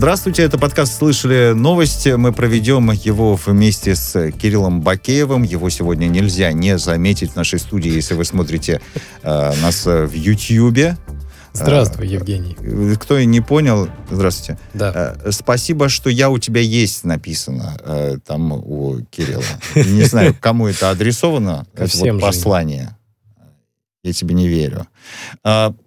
[0.00, 2.08] Здравствуйте, это подкаст «Слышали новости».
[2.16, 5.42] Мы проведем его вместе с Кириллом Бакеевым.
[5.42, 8.80] Его сегодня нельзя не заметить в нашей студии, если вы смотрите
[9.22, 10.96] э, нас в Ютьюбе.
[11.52, 12.56] Здравствуй, э, Евгений.
[12.96, 14.58] Кто не понял, здравствуйте.
[14.72, 15.16] Да.
[15.22, 19.44] Э, спасибо, что я у тебя есть написано э, там у Кирилла.
[19.74, 22.96] Не знаю, кому это адресовано, это вот послание.
[24.02, 24.86] Я тебе не верю.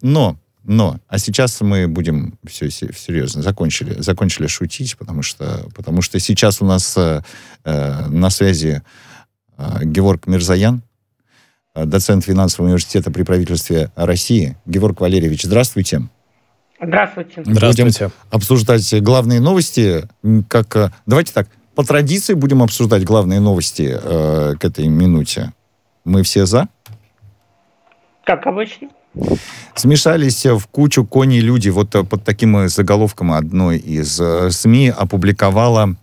[0.04, 6.20] Но но, а сейчас мы будем все серьезно, закончили, закончили шутить, потому что, потому что
[6.20, 7.22] сейчас у нас э,
[7.64, 8.82] на связи
[9.58, 10.82] э, Георг Мирзаян,
[11.76, 14.56] э, доцент финансового университета при правительстве России.
[14.66, 16.04] Георг Валерьевич, здравствуйте.
[16.82, 17.44] Здравствуйте.
[17.46, 18.06] Здравствуйте.
[18.06, 20.08] Будем обсуждать главные новости.
[20.48, 25.52] Как, э, давайте так, по традиции будем обсуждать главные новости э, к этой минуте.
[26.06, 26.70] Мы все за?
[28.26, 28.90] Как обычно.
[29.76, 31.70] Смешались в кучу кони люди.
[31.70, 35.96] Вот э, под таким заголовком одной из э, СМИ опубликовала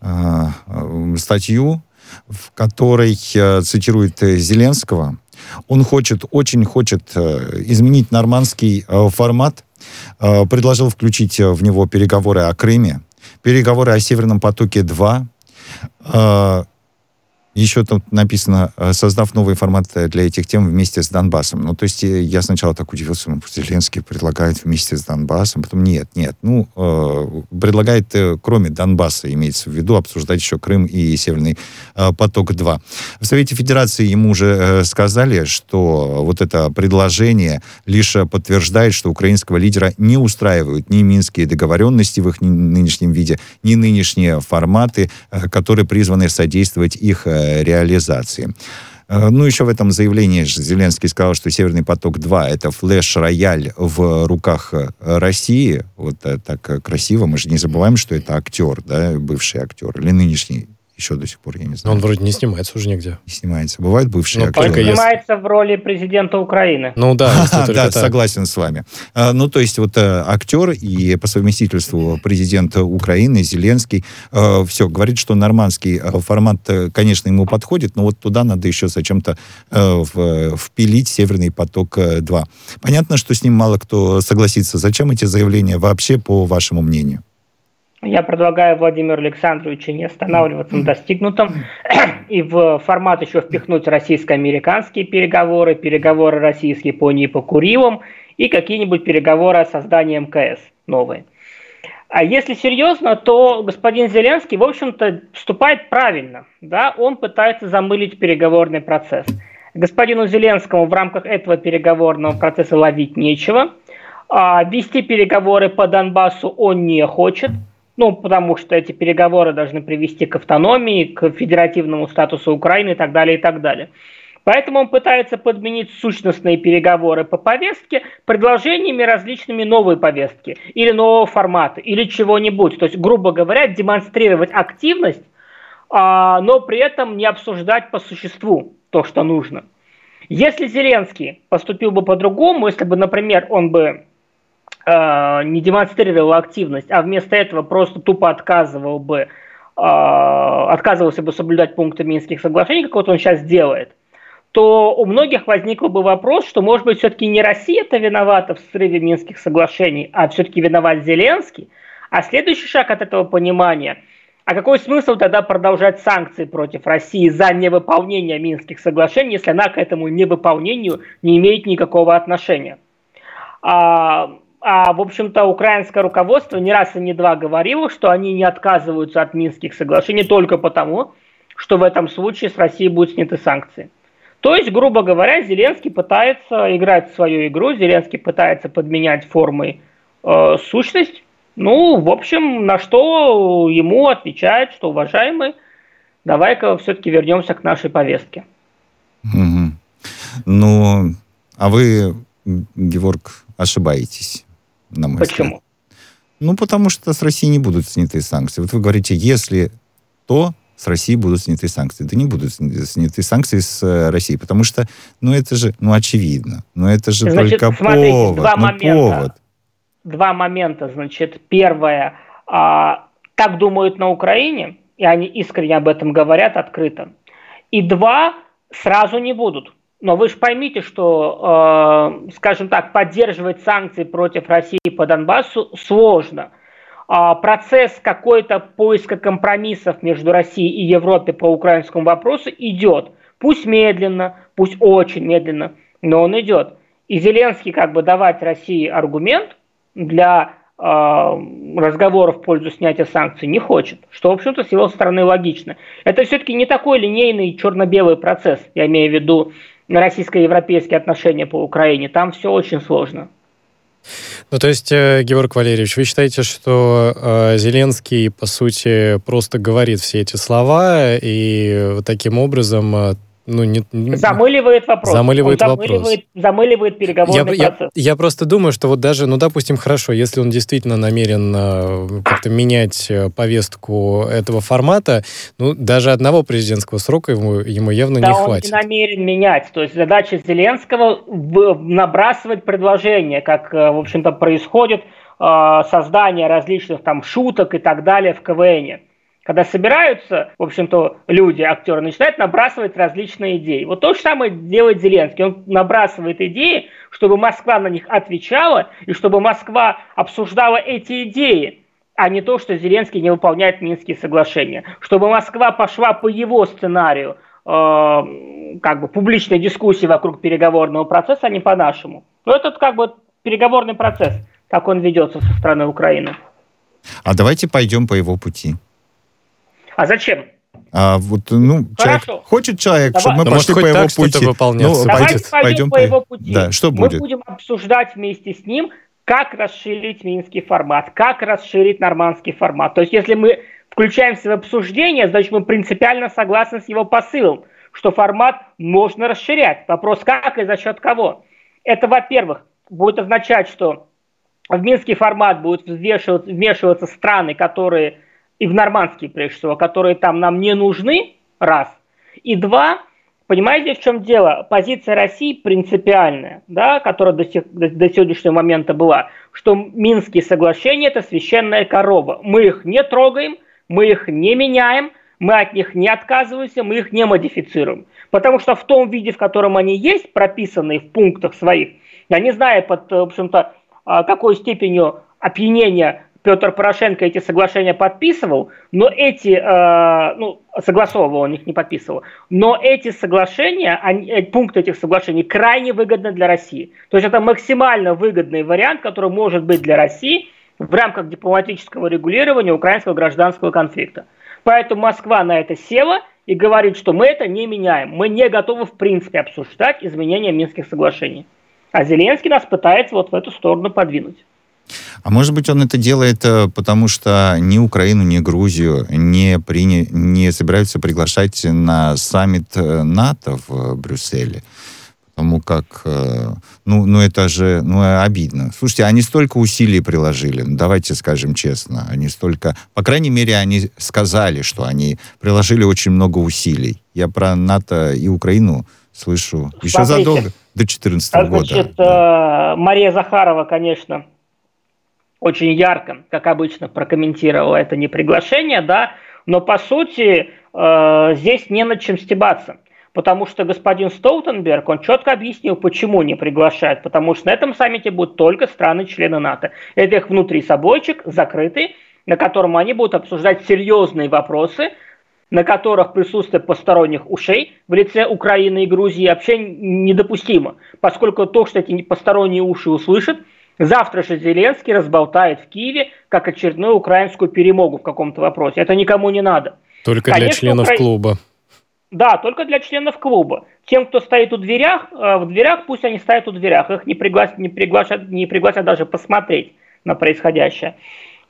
[0.00, 0.46] э,
[1.16, 1.82] статью,
[2.28, 5.18] в которой э, цитирует Зеленского.
[5.68, 9.64] Он хочет, очень хочет э, изменить нормандский э, формат,
[10.20, 13.00] э, предложил включить в него переговоры о Крыме,
[13.42, 15.26] переговоры о Северном потоке-2,
[17.62, 21.62] еще тут написано, э, создав новый формат для этих тем вместе с Донбассом.
[21.62, 25.82] Ну, то есть э, я сначала так удивился, ну, Зеленский предлагает вместе с Донбассом, потом
[25.82, 26.36] нет, нет.
[26.42, 31.56] Ну, э, предлагает, э, кроме Донбасса, имеется в виду, обсуждать еще Крым и Северный
[31.94, 32.80] э, поток-2.
[33.20, 39.56] В Совете Федерации ему уже э, сказали, что вот это предложение лишь подтверждает, что украинского
[39.56, 45.86] лидера не устраивают ни минские договоренности в их нынешнем виде, ни нынешние форматы, э, которые
[45.86, 48.54] призваны содействовать их э, реализации.
[49.08, 54.74] Э, ну, еще в этом заявлении Зеленский сказал, что «Северный поток-2»— это флеш-рояль в руках
[54.74, 55.84] э, России.
[55.96, 57.26] Вот э, так красиво.
[57.26, 61.38] Мы же не забываем, что это актер, да, бывший актер, или нынешний еще до сих
[61.40, 61.94] пор, я не знаю.
[61.94, 63.18] Но он вроде не снимается уже нигде.
[63.26, 63.82] Не снимается.
[63.82, 64.68] Бывают бывшие ну, актеры.
[64.68, 65.42] Он снимается если...
[65.42, 66.92] в роли президента Украины.
[66.96, 68.84] Ну да, да, согласен с вами.
[69.12, 74.88] А, ну, то есть вот э, актер и по совместительству президента Украины Зеленский э, все,
[74.88, 79.36] говорит, что нормандский э, формат, конечно, ему подходит, но вот туда надо еще зачем-то
[79.70, 82.44] впилить Северный поток-2.
[82.80, 84.78] Понятно, что с ним мало кто согласится.
[84.78, 87.22] Зачем эти заявления вообще, по вашему мнению?
[88.06, 91.50] Я предлагаю Владимиру Александровичу не останавливаться на достигнутом
[92.28, 98.00] и в формат еще впихнуть российско-американские переговоры, переговоры России с Японией по Курилам
[98.36, 101.24] и какие-нибудь переговоры о создании МКС новые.
[102.08, 106.46] А если серьезно, то господин Зеленский, в общем-то, вступает правильно.
[106.60, 106.94] Да?
[106.96, 109.26] Он пытается замылить переговорный процесс.
[109.74, 113.72] Господину Зеленскому в рамках этого переговорного процесса ловить нечего.
[114.28, 117.50] А вести переговоры по Донбассу он не хочет.
[117.96, 123.12] Ну, потому что эти переговоры должны привести к автономии, к федеративному статусу Украины и так
[123.12, 123.88] далее, и так далее.
[124.44, 131.80] Поэтому он пытается подменить сущностные переговоры по повестке предложениями различными новой повестки или нового формата,
[131.80, 132.78] или чего-нибудь.
[132.78, 135.24] То есть, грубо говоря, демонстрировать активность,
[135.88, 139.64] а, но при этом не обсуждать по существу то, что нужно.
[140.28, 144.05] Если Зеленский поступил бы по-другому, если бы, например, он бы
[144.86, 149.26] э, не демонстрировал активность, а вместо этого просто тупо отказывал бы, э,
[149.76, 153.94] отказывался бы соблюдать пункты Минских соглашений, как вот он сейчас делает,
[154.52, 159.00] то у многих возникл бы вопрос, что, может быть, все-таки не Россия-то виновата в срыве
[159.00, 161.68] Минских соглашений, а все-таки виноват Зеленский.
[162.08, 163.98] А следующий шаг от этого понимания–
[164.46, 169.76] а какой смысл тогда продолжать санкции против России за невыполнение Минских соглашений, если она к
[169.76, 172.78] этому невыполнению не имеет никакого отношения?
[173.60, 178.44] А, а, в общем-то, украинское руководство не раз и не два говорило, что они не
[178.44, 181.12] отказываются от Минских соглашений только потому,
[181.56, 183.90] что в этом случае с Россией будут сняты санкции.
[184.40, 189.80] То есть, грубо говоря, Зеленский пытается играть свою игру, Зеленский пытается подменять формой
[190.22, 191.22] э, сущность.
[191.56, 195.54] Ну, в общем, на что ему отвечает, что, уважаемый,
[196.24, 198.44] давай-ка все-таки вернемся к нашей повестке.
[199.24, 199.72] Угу.
[200.44, 201.14] Ну,
[201.56, 202.14] а вы,
[202.44, 204.45] Георг, ошибаетесь
[204.96, 205.46] на мой Почему?
[205.46, 205.62] взгляд.
[206.40, 208.60] Ну, потому что с России не будут сняты санкции.
[208.60, 209.70] Вот вы говорите, если
[210.26, 212.04] то, с России будут сняты санкции.
[212.04, 214.84] Да не будут сняты санкции с э, России, потому что,
[215.22, 216.64] ну, это же, ну, очевидно.
[216.74, 218.36] Ну, это же значит, только смотрите, повод.
[218.36, 218.94] Два ну, момента.
[218.94, 219.32] повод.
[220.04, 221.40] Два момента, значит.
[221.48, 222.14] Первое,
[222.46, 227.08] а, так думают на Украине, и они искренне об этом говорят открыто.
[227.70, 228.34] И два,
[228.70, 229.72] сразу не будут.
[230.00, 236.50] Но вы же поймите, что, э, скажем так, поддерживать санкции против России по Донбассу сложно.
[237.08, 243.12] а, процесс какой-то поиска компромиссов между Россией и Европой по украинскому вопросу идет.
[243.38, 246.74] Пусть медленно, пусть очень медленно, но он идет.
[247.06, 249.56] И Зеленский как бы давать России аргумент
[249.94, 255.24] для э, разговоров в пользу снятия санкций не хочет, что, в общем-то, с его стороны
[255.24, 255.76] логично.
[256.02, 259.52] Это все-таки не такой линейный черно-белый процесс, я имею в виду
[259.88, 262.08] российско-европейские отношения по Украине.
[262.08, 263.28] Там все очень сложно.
[264.50, 270.00] Ну, то есть, э, Георг Валерьевич, вы считаете, что э, Зеленский, по сути, просто говорит
[270.00, 273.14] все эти слова и таким образом э,
[273.46, 275.12] ну, не, не, замыливает вопрос.
[275.12, 275.88] Замыливает он вопрос.
[275.88, 277.90] Замыливает, замыливает переговорный я, процесс.
[277.94, 282.22] Я, я просто думаю, что вот даже, ну, допустим, хорошо, если он действительно намерен э,
[282.24, 285.22] как-то менять э, повестку этого формата,
[285.58, 288.72] ну, даже одного президентского срока ему, ему явно да не хватит.
[288.72, 289.70] он не намерен менять.
[289.72, 295.02] То есть задача Зеленского набрасывать предложения, как, э, в общем-то, происходит
[295.38, 299.02] создание различных там шуток и так далее в КВНе
[299.46, 303.84] когда собираются, в общем-то, люди, актеры, начинают набрасывать различные идеи.
[303.84, 305.44] Вот то же самое делает Зеленский.
[305.44, 311.84] Он набрасывает идеи, чтобы Москва на них отвечала, и чтобы Москва обсуждала эти идеи,
[312.16, 314.82] а не то, что Зеленский не выполняет Минские соглашения.
[314.98, 321.50] Чтобы Москва пошла по его сценарию, э, как бы публичной дискуссии вокруг переговорного процесса, а
[321.50, 322.24] не по нашему.
[322.46, 324.34] Но ну, этот как бы переговорный процесс,
[324.66, 326.34] как он ведется со стороны Украины.
[327.22, 328.74] А давайте пойдем по его пути.
[329.96, 330.44] А зачем?
[330.92, 333.20] А вот, ну, человек, хочет человек, Давай.
[333.20, 334.46] чтобы мы ну, пошли по его пути.
[334.46, 336.52] Ну, Давайте пойдем, пойдем по его пути.
[336.52, 337.18] Да, что мы будет?
[337.18, 338.90] будем обсуждать вместе с ним,
[339.24, 342.94] как расширить минский формат, как расширить нормандский формат.
[342.94, 348.12] То есть, если мы включаемся в обсуждение, значит, мы принципиально согласны с его посылом, что
[348.12, 349.84] формат можно расширять.
[349.88, 351.44] Вопрос, как и за счет кого.
[351.84, 354.08] Это, во-первых, будет означать, что
[354.68, 358.18] в минский формат будут вмешиваться страны, которые
[358.58, 361.88] и в нормандские, прежде всего, которые там нам не нужны, раз.
[362.42, 363.02] И два,
[363.46, 364.66] понимаете, в чем дело?
[364.68, 371.06] Позиция России принципиальная, да, которая до, сих, до, до сегодняшнего момента была, что Минские соглашения–
[371.08, 372.40] это священная корова.
[372.42, 373.56] Мы их не трогаем,
[373.88, 378.06] мы их не меняем, мы от них не отказываемся, мы их не модифицируем.
[378.30, 381.90] Потому что в том виде, в котором они есть, прописанные в пунктах своих,
[382.28, 388.70] я не знаю, под, в общем-то, а, какой степенью опьянения Петр Порошенко эти соглашения подписывал,
[388.92, 394.78] но эти, э, ну, согласовывал, он их не подписывал, но эти соглашения, они, э, пункты
[394.78, 396.92] этих соглашений крайне выгодны для России.
[397.10, 400.46] То есть это максимально выгодный вариант, который может быть для России
[400.78, 404.26] в рамках дипломатического регулирования украинского гражданского конфликта.
[404.62, 408.10] Поэтому Москва на это села и говорит, что мы это не меняем.
[408.10, 411.44] Мы не готовы в принципе обсуждать изменения Минских соглашений.
[411.90, 414.36] А Зеленский нас пытается вот в эту сторону подвинуть.
[415.22, 420.06] А может быть, он это делает, э, потому что ни Украину, ни Грузию не, приня...
[420.10, 424.62] не собираются приглашать на саммит э, НАТО в Брюсселе.
[425.34, 426.54] Потому как, э,
[426.86, 428.72] ну, ну это же ну, обидно.
[428.76, 432.06] Слушайте, они столько усилий приложили, ну, давайте скажем честно.
[432.08, 437.02] Они столько, по крайней мере, они сказали, что они приложили очень много усилий.
[437.12, 441.66] Я про НАТО и Украину слышу еще Смотрите, задолго, до 2014 года.
[441.66, 442.74] Значит, да.
[442.76, 444.24] Мария Захарова, конечно,
[445.40, 449.12] очень ярко, как обычно, прокомментировала это не приглашение, да,
[449.44, 452.78] но по сути э, здесь не над чем стебаться.
[453.12, 457.02] Потому что господин Столтенберг, он четко объяснил, почему не приглашает.
[457.02, 459.72] Потому что на этом саммите будут только страны-члены НАТО.
[459.94, 461.96] Это их внутри собойчик, закрытый,
[462.26, 464.90] на котором они будут обсуждать серьезные вопросы,
[465.50, 470.76] на которых присутствие посторонних ушей в лице Украины и Грузии вообще недопустимо.
[471.00, 473.38] Поскольку то, что эти посторонние уши услышат–
[473.78, 478.80] Завтра же Зеленский разболтает в Киеве как очередную украинскую перемогу в каком-то вопросе.
[478.80, 479.76] Это никому не надо.
[480.04, 480.96] Только Конечно, для членов Укра...
[480.96, 481.38] клуба.
[482.10, 483.66] Да, только для членов клуба.
[483.84, 486.88] Тем, кто стоит у дверях, э, в дверях, пусть они стоят у дверях.
[486.90, 489.72] Их не пригласят, не пригласят, не пригласят даже посмотреть
[490.04, 490.94] на происходящее.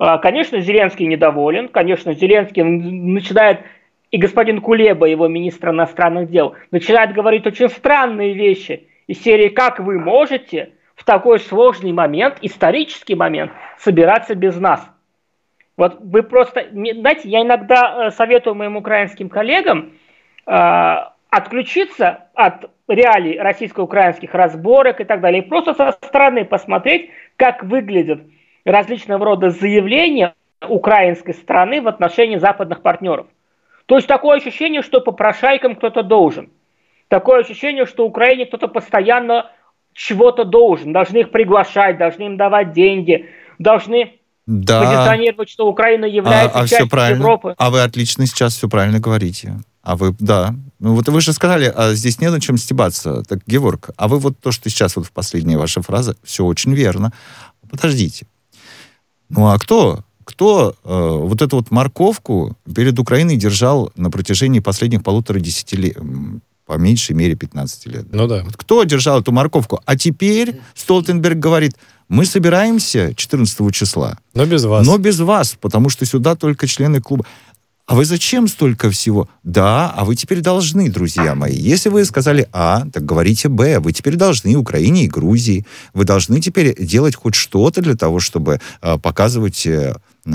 [0.01, 1.69] Э, конечно, Зеленский недоволен.
[1.69, 3.61] Конечно, Зеленский начинает,
[4.11, 9.79] и господин Кулеба, его министр иностранных дел, начинает говорить очень странные вещи из серии «Как
[9.79, 10.71] вы можете?»,
[11.07, 14.87] такой сложный момент, исторический момент, собираться без нас.
[15.77, 19.93] Вот вы просто, знаете, я иногда э, советую моим украинским коллегам
[20.47, 20.97] э,
[21.31, 28.23] отключиться от реалий российско-украинских разборок и так далее, и просто со стороны посмотреть, как выглядят
[28.65, 30.35] различного рода заявления
[30.69, 33.27] украинской стороны в отношении западных партнеров.
[33.87, 36.51] То есть такое ощущение, что по прошайкам кто-то должен.
[37.09, 39.53] Такое ощущение, что Украине кто-то постоянно
[39.97, 43.27] чего-то должен, должны их приглашать, должны им давать деньги,
[43.59, 44.13] должны
[44.47, 44.83] Да.
[44.83, 47.23] позиционировать, что Украина является а, а частью правильно.
[47.23, 47.55] Европы.
[47.57, 49.59] А вы отлично сейчас все правильно говорите.
[49.83, 50.55] А вы, да.
[50.81, 53.23] Ну вот вы же сказали, а здесь не на чем стебаться.
[53.23, 56.75] Так, Геворг, а вы вот то, что сейчас вот в последней вашей фразе, все очень
[56.75, 57.13] верно.
[57.71, 58.27] Подождите.
[59.31, 60.01] Ну а кто?
[60.25, 65.97] Кто э, вот эту вот морковку перед Украиной держал на протяжении последних полутора десятилетий?
[66.67, 68.07] По меньшей мере 15 лет.
[68.13, 68.43] Ну да.
[68.45, 69.81] Вот кто держал эту морковку?
[69.85, 71.77] А теперь Столтенберг говорит,
[72.09, 74.85] мы собираемся 14 числа, Но без вас.
[74.87, 77.25] но без вас, потому что сюда только члены клуба.
[77.87, 79.29] А вы зачем столько всего?
[79.45, 81.55] Да, а вы теперь должны, друзья мои.
[81.55, 83.79] Если вы сказали А, так говорите Б.
[83.79, 85.65] Вы теперь должны Украине и Грузии.
[85.95, 89.95] Вы должны теперь делать хоть что-то для того, чтобы э, показывать, э,
[90.25, 90.33] э,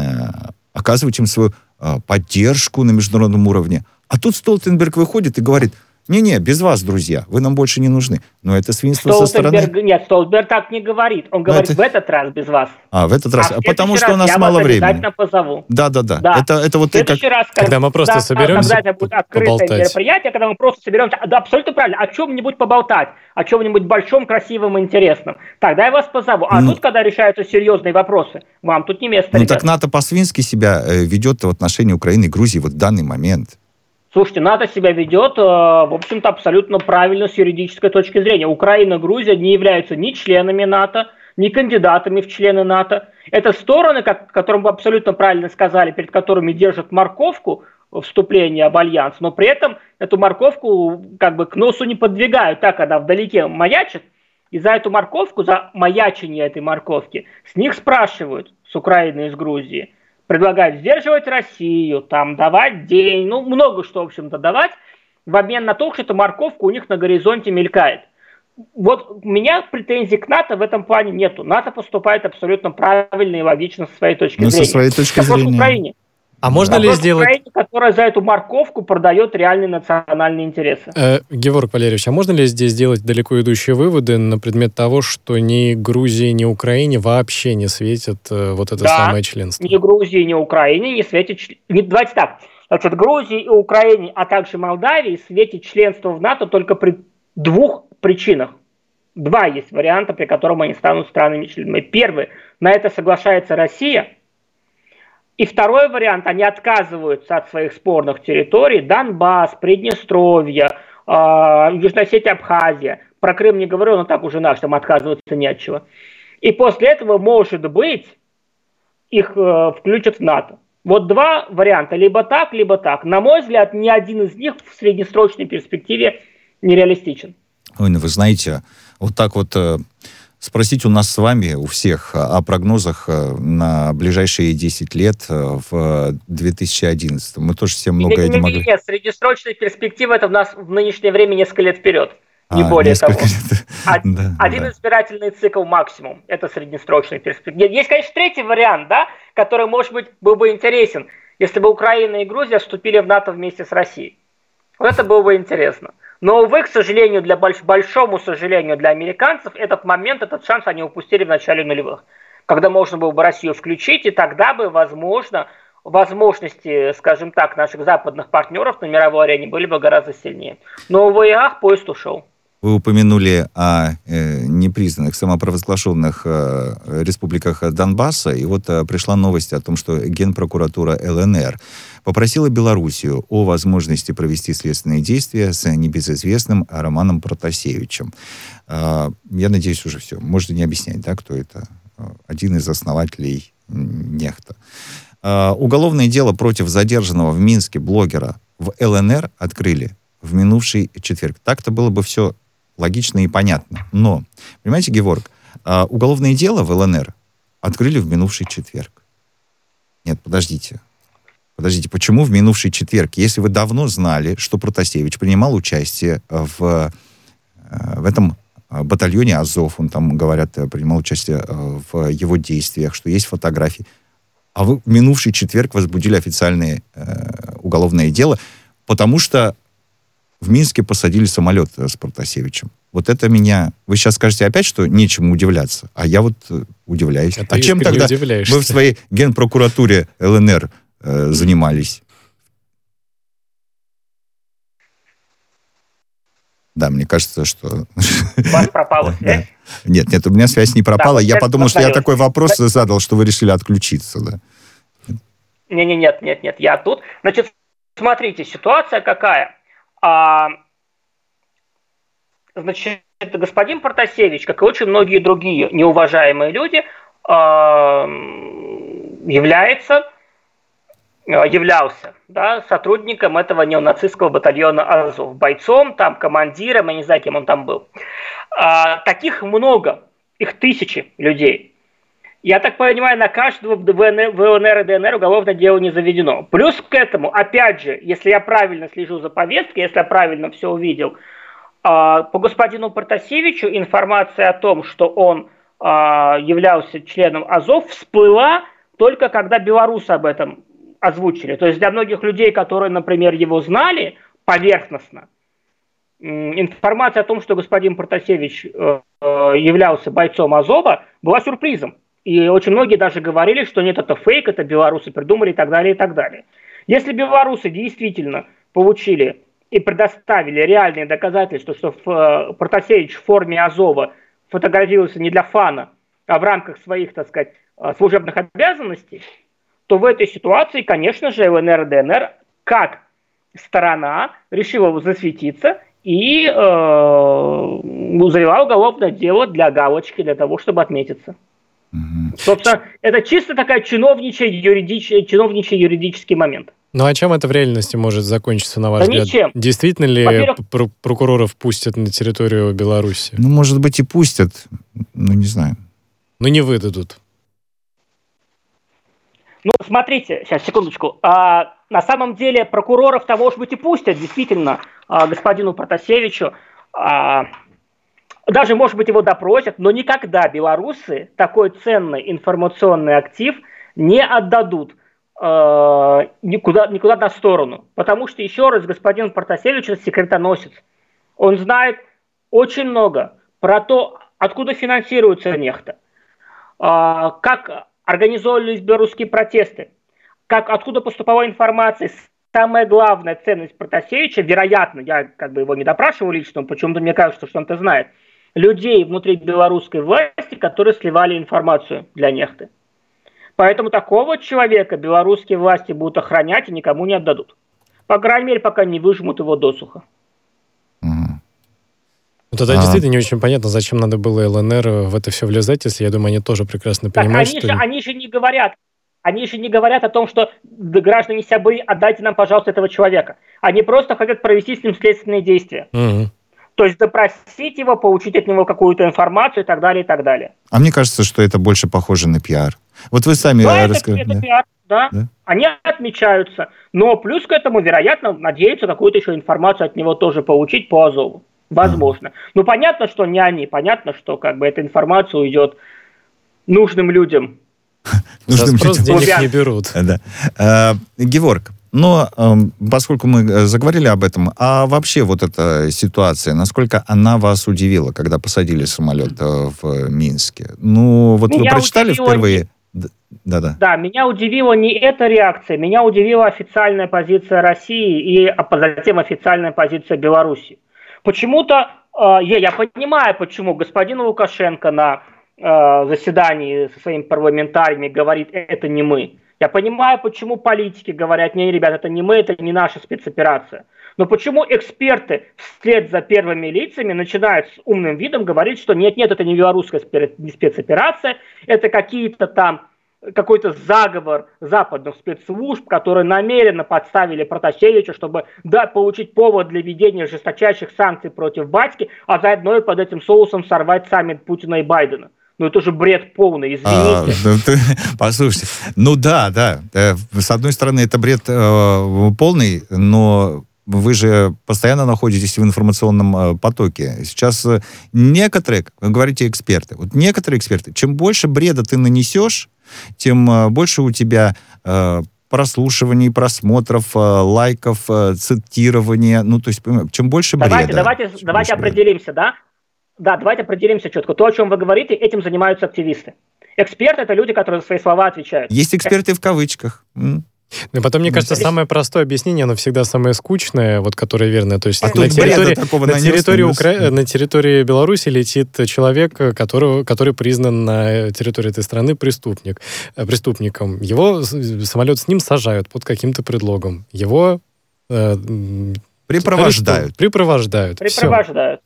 [0.71, 3.83] оказывать им свою э, поддержку на международном уровне.
[4.07, 5.73] А тут Столтенберг выходит и говорит,
[6.11, 8.21] не-не, без вас, друзья, вы нам больше не нужны.
[8.43, 9.67] Но это свинство со стороны...
[9.81, 11.25] нет, Столтенберг так не говорит.
[11.31, 12.69] Он говорит, это- в этот раз без вас.
[12.91, 13.51] А, в этот раз.
[13.51, 14.77] а в потому что у нас мало времени.
[14.83, 15.65] обязательно позову.
[15.69, 16.19] Да-да-да.
[16.19, 16.37] Да.
[16.41, 17.17] Это, это вот В ты как...
[17.17, 19.79] следующий раз, Когда мы просто соберемся, когда это будет открытое поболтать.
[19.79, 24.77] мероприятие, когда мы просто соберемся, да, абсолютно правильно, о чем-нибудь поболтать, о чем-нибудь большом, красивом,
[24.79, 25.37] интересном.
[25.59, 26.45] Тогда я вас позову.
[26.49, 26.71] А Ну.
[26.73, 29.49] тут, когда решаются серьезные вопросы, вам тут не место, Ну ребят.
[29.49, 33.57] так НАТО по-свински себя э, ведет в отношении Украины и Грузии вот в данный момент.
[34.13, 38.45] Слушайте, НАТО себя ведет, э, в общем-то, абсолютно правильно с юридической точки зрения.
[38.45, 43.07] Украина Грузия не являются ни членами НАТО, ни кандидатами в члены НАТО.
[43.31, 47.63] Это стороны, как, которым вы абсолютно правильно сказали, перед которыми держат морковку
[48.01, 52.81] вступления в альянс, но при этом эту морковку как бы к носу не подвигают, так
[52.81, 54.03] она вдалеке маячит,
[54.49, 59.35] и за эту морковку, за маячение этой морковки, с них спрашивают, с Украины и с
[59.35, 59.93] Грузии,
[60.31, 64.71] предлагают сдерживать Россию, там давать день, ну много что, в общем-то, давать,
[65.25, 67.99] в обмен на то, что эта морковка у них на горизонте мелькает.
[68.73, 71.43] Вот у меня претензий к НАТО в этом плане нету.
[71.43, 74.65] НАТО поступает абсолютно правильно и логично со своей точки Ну, зрения.
[74.65, 75.57] со своей точки Вопрос зрения.
[75.57, 75.93] Украине.
[76.41, 77.23] А можно ли Вопрос сделать...
[77.23, 80.91] Украине, которая за эту морковку продает реальные национальные интересы.
[80.95, 85.37] Э, Георг Валерьевич, а можно ли здесь сделать далеко идущие выводы на предмет того, что
[85.37, 89.05] ни Грузии, ни Украине вообще не светит э, вот это Да.
[89.05, 89.63] самое членство?
[89.63, 91.39] Ни Грузии, ни Украине не светит...
[91.69, 92.39] Не, давайте так.
[92.69, 96.97] Значит, Грузии и Украине, а также Молдавии светит членство в НАТО только при
[97.35, 98.51] двух причинах.
[99.13, 101.81] Два есть варианта, при котором они станут странами-членами.
[101.81, 102.29] Первый,
[102.59, 104.13] на это соглашается Россия.
[105.41, 108.79] И второй вариант, они отказываются от своих спорных территорий.
[108.79, 110.67] Донбасс, Приднестровье,
[111.07, 112.99] э, Южная Осетия, Абхазия.
[113.19, 115.81] Про Крым не говорю, но так уже наш, там отказываться не от чего.
[116.41, 118.05] И после этого, может быть,
[119.09, 120.59] их э, включат в НАТО.
[120.83, 123.03] Вот два варианта, либо так, либо так.
[123.03, 126.21] На мой взгляд, ни один из них в среднесрочной перспективе
[126.61, 127.33] нереалистичен.
[127.79, 128.61] Ой, ну вы знаете,
[128.99, 129.77] вот так вот э,
[130.45, 135.25] спросить у нас с вами, у всех, о о прогнозах э, на ближайшие 10 лет
[135.29, 137.37] э, в 2011.
[137.37, 138.63] Мы тоже все многое не могли.
[138.65, 142.11] Нет, среднесрочная перспектива это у нас в нынешнее время несколько лет вперед.
[142.49, 143.13] Не А, более того.
[143.13, 143.21] лет.
[143.87, 144.69] Од- Да, Один да.
[144.71, 146.23] избирательный цикл максимум.
[146.27, 147.69] Это среднесрочная перспектива.
[147.69, 151.07] Есть, конечно, третий вариант, да, который, может быть, был бы интересен,
[151.39, 154.17] если бы Украина и Грузия вступили в НАТО вместе с Россией.
[154.79, 155.91] Вот это было бы интересно.
[156.21, 160.83] Но, увы, к сожалению, для больш- большому сожалению для американцев, этот момент, этот шанс они
[160.83, 162.05] упустили в начале нулевых.
[162.45, 165.47] Когда можно было бы Россию включить, и тогда бы, возможно,
[165.83, 170.57] возможности, скажем так, наших западных партнеров на мировой арене были бы гораздо сильнее.
[170.89, 172.25] Но, увы и ах, поезд ушел.
[172.61, 179.61] Вы упомянули о э, непризнанных, самопровозглашенных э, республиках Донбасса, и вот э, пришла новость о
[179.61, 181.59] том, что Генпрокуратура ЛНР
[182.03, 188.13] попросила Белоруссию о возможности провести следственные действия с небезызвестным Романом Протасевичем.
[188.67, 190.19] Э, я надеюсь, уже все.
[190.19, 191.67] Можно не объяснять, да, кто это?
[191.97, 194.55] Э, Один из основателей нехта.
[195.23, 201.37] Э, Уголовное дело против задержанного в Минске блогера в ЛНР открыли в минувший четверг.
[201.43, 202.35] Так-то было бы все
[202.81, 203.87] логично и понятно.
[203.91, 204.23] Но,
[204.63, 205.29] понимаете, Геворг,
[205.63, 207.13] а, уголовное дело в ЛНР
[207.61, 209.03] открыли в минувший четверг.
[210.03, 210.81] Нет, подождите.
[211.55, 213.11] Подождите, почему в минувший четверг?
[213.15, 218.35] Если вы давно знали, что Протасевич принимал участие в, э, в этом
[218.69, 221.45] э, батальоне Азов, он там, говорят, э, принимал участие
[221.91, 223.85] в его действиях, что есть фотографии,
[224.53, 228.37] а вы в минувший четверг возбудили официальное э, уголовное дело,
[228.85, 229.55] потому что
[230.41, 232.71] в Минске посадили самолет э, с Протасевичем.
[232.91, 233.71] Вот это меня...
[233.87, 237.37] Вы сейчас скажете опять, что нечему удивляться, а я вот э, удивляюсь.
[237.37, 238.53] А А, чем тогда удивляешься.
[238.53, 240.69] вы в своей генпрокуратуре ЛНР
[241.01, 242.01] э, занимались?
[246.73, 247.85] Да, мне кажется, что...
[248.37, 249.45] У вас пропала связь?
[249.85, 251.19] Нет, нет, у меня связь не пропала.
[251.19, 254.39] Да, я подумал, что я такой вопрос задал, что вы решили отключиться, да.
[255.69, 257.01] Не, не, нет, нет, нет, я тут.
[257.21, 257.53] Значит,
[257.95, 259.55] смотрите, ситуация какая.
[260.01, 260.49] А,
[262.55, 266.83] значит, господин Протасевич, как и очень многие другие неуважаемые люди,
[267.23, 268.07] а,
[269.25, 270.11] является
[271.27, 277.35] Э, являлся да, сотрудником этого неонацистского батальона Азов, бойцом, там, командиром, я не знаю, кем
[277.35, 277.87] он там был.
[278.49, 280.03] А, таких много,
[280.39, 281.70] их тысячи людей.
[282.43, 286.43] Я так понимаю, на каждого в ВНР и ДНР уголовное дело не заведено.
[286.43, 290.69] Плюс к этому, опять же, если я правильно слежу за повесткой, если я правильно все
[290.69, 291.17] увидел,
[291.83, 298.63] а, по господину Протасевичу информация о том, что он а, являлся членом Азов, всплыла
[298.97, 300.63] только когда белорусы об этом
[300.99, 301.55] озвучили.
[301.55, 305.27] То есть для многих людей, которые, например, его знали поверхностно,
[306.19, 308.69] информация о том, что господин Протасевич э,
[309.21, 309.25] э,
[309.57, 311.97] являлся бойцом Азова, была сюрпризом.
[312.23, 315.93] И очень многие даже говорили, что нет, это фейк, это белорусы придумали и так далее,
[315.93, 316.45] и так далее.
[316.87, 324.13] Если белорусы действительно получили и предоставили реальные доказательства, что э, Протасевич в форме Азова
[324.49, 325.89] фотографировался не для фана,
[326.27, 327.53] а в рамках своих, так сказать,
[327.97, 329.21] служебных обязанностей,
[329.87, 332.31] то в этой ситуации, конечно же, ЛНР и ДНР
[332.63, 332.99] как
[333.55, 341.35] сторона решила засветиться и э, завела уголовное дело для галочки, для того, чтобы отметиться.
[342.37, 346.71] Собственно, это чисто такая чиновничий, юридич, чиновничий юридический момент.
[346.93, 349.25] Ну а чем это в реальности может закончиться, на ваш да взгляд?
[349.27, 349.51] Ничем.
[349.53, 353.33] Действительно ли пр- прокуроров пустят на территорию Беларуси?
[353.37, 354.65] Ну, может быть, и пустят,
[355.13, 355.77] ну, не знаю.
[356.39, 357.17] Ну, не выдадут.
[359.63, 361.19] Ну, смотрите, сейчас, секундочку.
[361.21, 366.53] А, на самом деле прокуроров того, может быть, и пустят, действительно, а, господину Протасевичу.
[366.93, 367.45] А,
[368.51, 373.55] даже, может быть, его допросят, но никогда белорусы такой ценный информационный актив
[373.95, 374.93] не отдадут
[375.41, 375.45] э,
[376.41, 377.85] никуда, никуда на сторону.
[377.95, 380.71] Потому что, еще раз, господин Протасевич– секретоносец.
[381.37, 381.97] Он знает
[382.49, 385.95] очень много про то, откуда финансируется нехто, э,
[386.79, 389.91] как организовывались белорусские протесты,
[390.47, 392.11] как, откуда поступала информация,
[392.53, 397.47] самая главная ценность Протасевича, вероятно, я как бы его не допрашивал лично, почему-то мне кажется,
[397.47, 398.07] что он это знает,
[398.55, 402.69] людей внутри белорусской власти, которые сливали информацию для нехты.
[403.55, 407.55] Поэтому такого человека белорусские власти будут охранять и никому не отдадут.
[408.07, 410.03] По крайней мере, пока не выжмут его досуха.
[412.51, 412.77] Ну, тогда а...
[412.77, 416.27] действительно не очень понятно, зачем надо было ЛНР в это все влезать, если, я думаю,
[416.27, 417.67] они тоже прекрасно понимают, так, они что...
[417.67, 418.73] Же, они же не говорят,
[419.21, 423.37] они же не говорят о том, что граждане Сябы, отдайте нам, пожалуйста, этого человека.
[423.61, 425.87] Они просто хотят провести с ним следственные действия.
[425.93, 426.29] Угу.
[426.81, 430.53] То есть допросить его, получить от него какую-то информацию и так далее, и так далее.
[430.71, 432.75] А мне кажется, что это больше похоже на пиар.
[433.11, 434.23] Вот вы сами да, расскажите.
[434.23, 435.09] Это, это пиар, да.
[435.11, 435.27] да.
[435.45, 436.69] Они отмечаются.
[436.91, 441.43] Но плюс к этому, вероятно, надеются какую-то еще информацию от него тоже получить по Азову.
[441.69, 442.31] Возможно.
[442.55, 443.67] Ну, понятно, что не они.
[443.67, 445.77] Понятно, что как бы эта информация уйдет
[446.65, 447.59] нужным людям.
[448.47, 449.03] Нужным людям.
[449.03, 449.91] денег не берут.
[449.93, 450.17] Да.
[450.57, 456.53] А, Геворг, но эм, поскольку мы э, заговорили об этом, а вообще вот эта ситуация,
[456.53, 460.69] насколько она вас удивила, когда посадили самолет э, в Минске?
[460.77, 462.67] Ну, вот меня вы прочитали впервые...
[462.93, 463.75] Да, да.
[463.79, 469.71] Да, меня удивила не эта реакция, меня удивила официальная позиция России и а затем официальная
[469.71, 470.79] позиция Беларуси.
[471.23, 475.23] Почему-то, э, я, я понимаю, почему господин Лукашенко на
[475.57, 479.40] э, заседании со своими парламентариями говорит, это не мы.
[479.61, 483.85] Я понимаю, почему политики говорят, не, ребят, это не мы, это не наша спецоперация.
[484.17, 489.43] Но почему эксперты вслед за первыми лицами начинают с умным видом говорить, что нет-нет, это
[489.43, 492.87] не белорусская спецоперация, это какие-то там
[493.35, 500.89] какой-то заговор западных спецслужб, которые намеренно подставили Протасевича, чтобы да, получить повод для ведения жесточайших
[500.97, 505.29] санкций против батьки, а заодно и под этим соусом сорвать саммит Путина и Байдена.
[505.57, 506.87] Ну, это же бред полный, извините.
[506.89, 507.79] А, ну, ты,
[508.17, 509.81] послушайте, ну да, да.
[509.93, 516.35] Э, с одной стороны, это бред э, полный, но вы же постоянно находитесь в информационном
[516.35, 517.23] э, потоке.
[517.23, 517.81] Сейчас э,
[518.13, 522.69] некоторые, вы говорите эксперты, вот некоторые эксперты, чем больше бреда ты нанесешь,
[523.17, 529.43] тем больше у тебя э, прослушиваний, просмотров, лайков, цитирования.
[529.43, 531.03] Ну, то есть, чем больше давайте, бреда.
[531.03, 532.55] Давайте, давайте определимся, да?
[533.21, 534.33] Да, давайте определимся четко.
[534.33, 536.33] То, о чем вы говорите, этим занимаются активисты.
[536.75, 538.71] Эксперты– это люди, которые за свои слова отвечают.
[538.71, 540.03] Есть эксперты в кавычках.
[540.15, 540.43] Ну,
[540.99, 544.79] и потом, мне кажется, самое простое объяснение, оно всегда самое скучное, вот которое верное.
[544.79, 546.79] То есть А на, территории, на, нанес, территории нанес.
[546.79, 552.81] Укра- на территории Беларуси летит человек, которого, который признан на территории этой страны преступник,
[553.15, 554.01] э, преступником.
[554.01, 557.05] Его с- самолет с ним сажают под каким-то предлогом.
[557.11, 557.59] Его
[558.09, 558.35] э,
[559.27, 559.89] Припровождают.
[559.89, 560.99] арестуют, Припровождают.
[560.99, 561.81] Припровождают.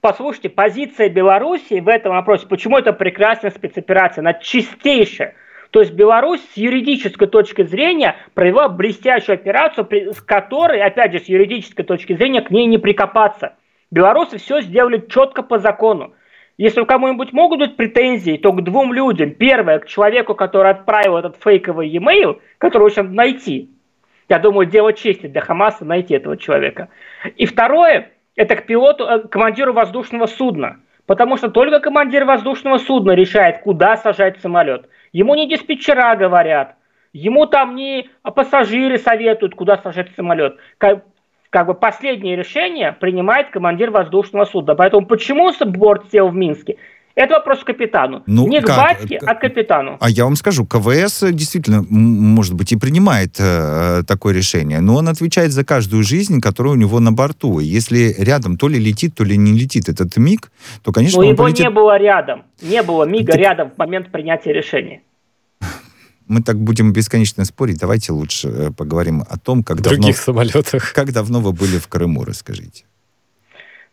[0.00, 5.34] Послушайте, позиция Беларуси в этом вопросе, почему это прекрасная спецоперация, она чистейшая.
[5.70, 11.24] То есть Беларусь с юридической точки зрения провела блестящую операцию, с которой, опять же, с
[11.24, 13.54] юридической точки зрения к ней не прикопаться.
[13.90, 16.14] Белорусы все сделали четко по закону.
[16.56, 19.32] Если у кому-нибудь могут быть претензии, то к двум людям.
[19.32, 23.70] Первое, к человеку, который отправил этот фейковый e-mail, который очень найти.
[24.28, 26.88] Я думаю, дело чести для Хамаса найти этого человека.
[27.36, 30.76] И второе, это к пилоту, э, командиру воздушного судна.
[31.06, 34.88] Потому что только командир воздушного судна решает, куда сажать самолет.
[35.12, 36.76] Ему не диспетчера говорят,
[37.12, 40.56] ему там не пассажиры советуют, куда сажать самолет.
[40.78, 41.04] Как,
[41.50, 44.76] как бы последнее решение принимает командир воздушного судна.
[44.76, 46.76] Поэтому почему борт сел в Минске?
[47.18, 48.22] Это вопрос к капитану.
[48.26, 48.76] Ну, не к как?
[48.76, 49.96] батьке, К- а к капитану.
[50.00, 54.94] А я вам скажу, КВС э, действительно, может быть, и принимает э, такое решение, но
[54.94, 57.58] он отвечает за каждую жизнь, которая у него на борту.
[57.58, 60.52] И если рядом то ли летит, то ли не летит этот МиГ,
[60.84, 61.64] то, конечно, Но он его полетит...
[61.66, 62.42] не было рядом.
[62.62, 65.00] Не было МИГа Так- рядом в момент принятия решения.
[66.28, 67.78] Мы так будем бесконечно спорить.
[67.80, 70.92] Давайте лучше э, поговорим о том, как В давно, других самолетах.
[70.92, 72.84] как давно вы были в Крыму, расскажите.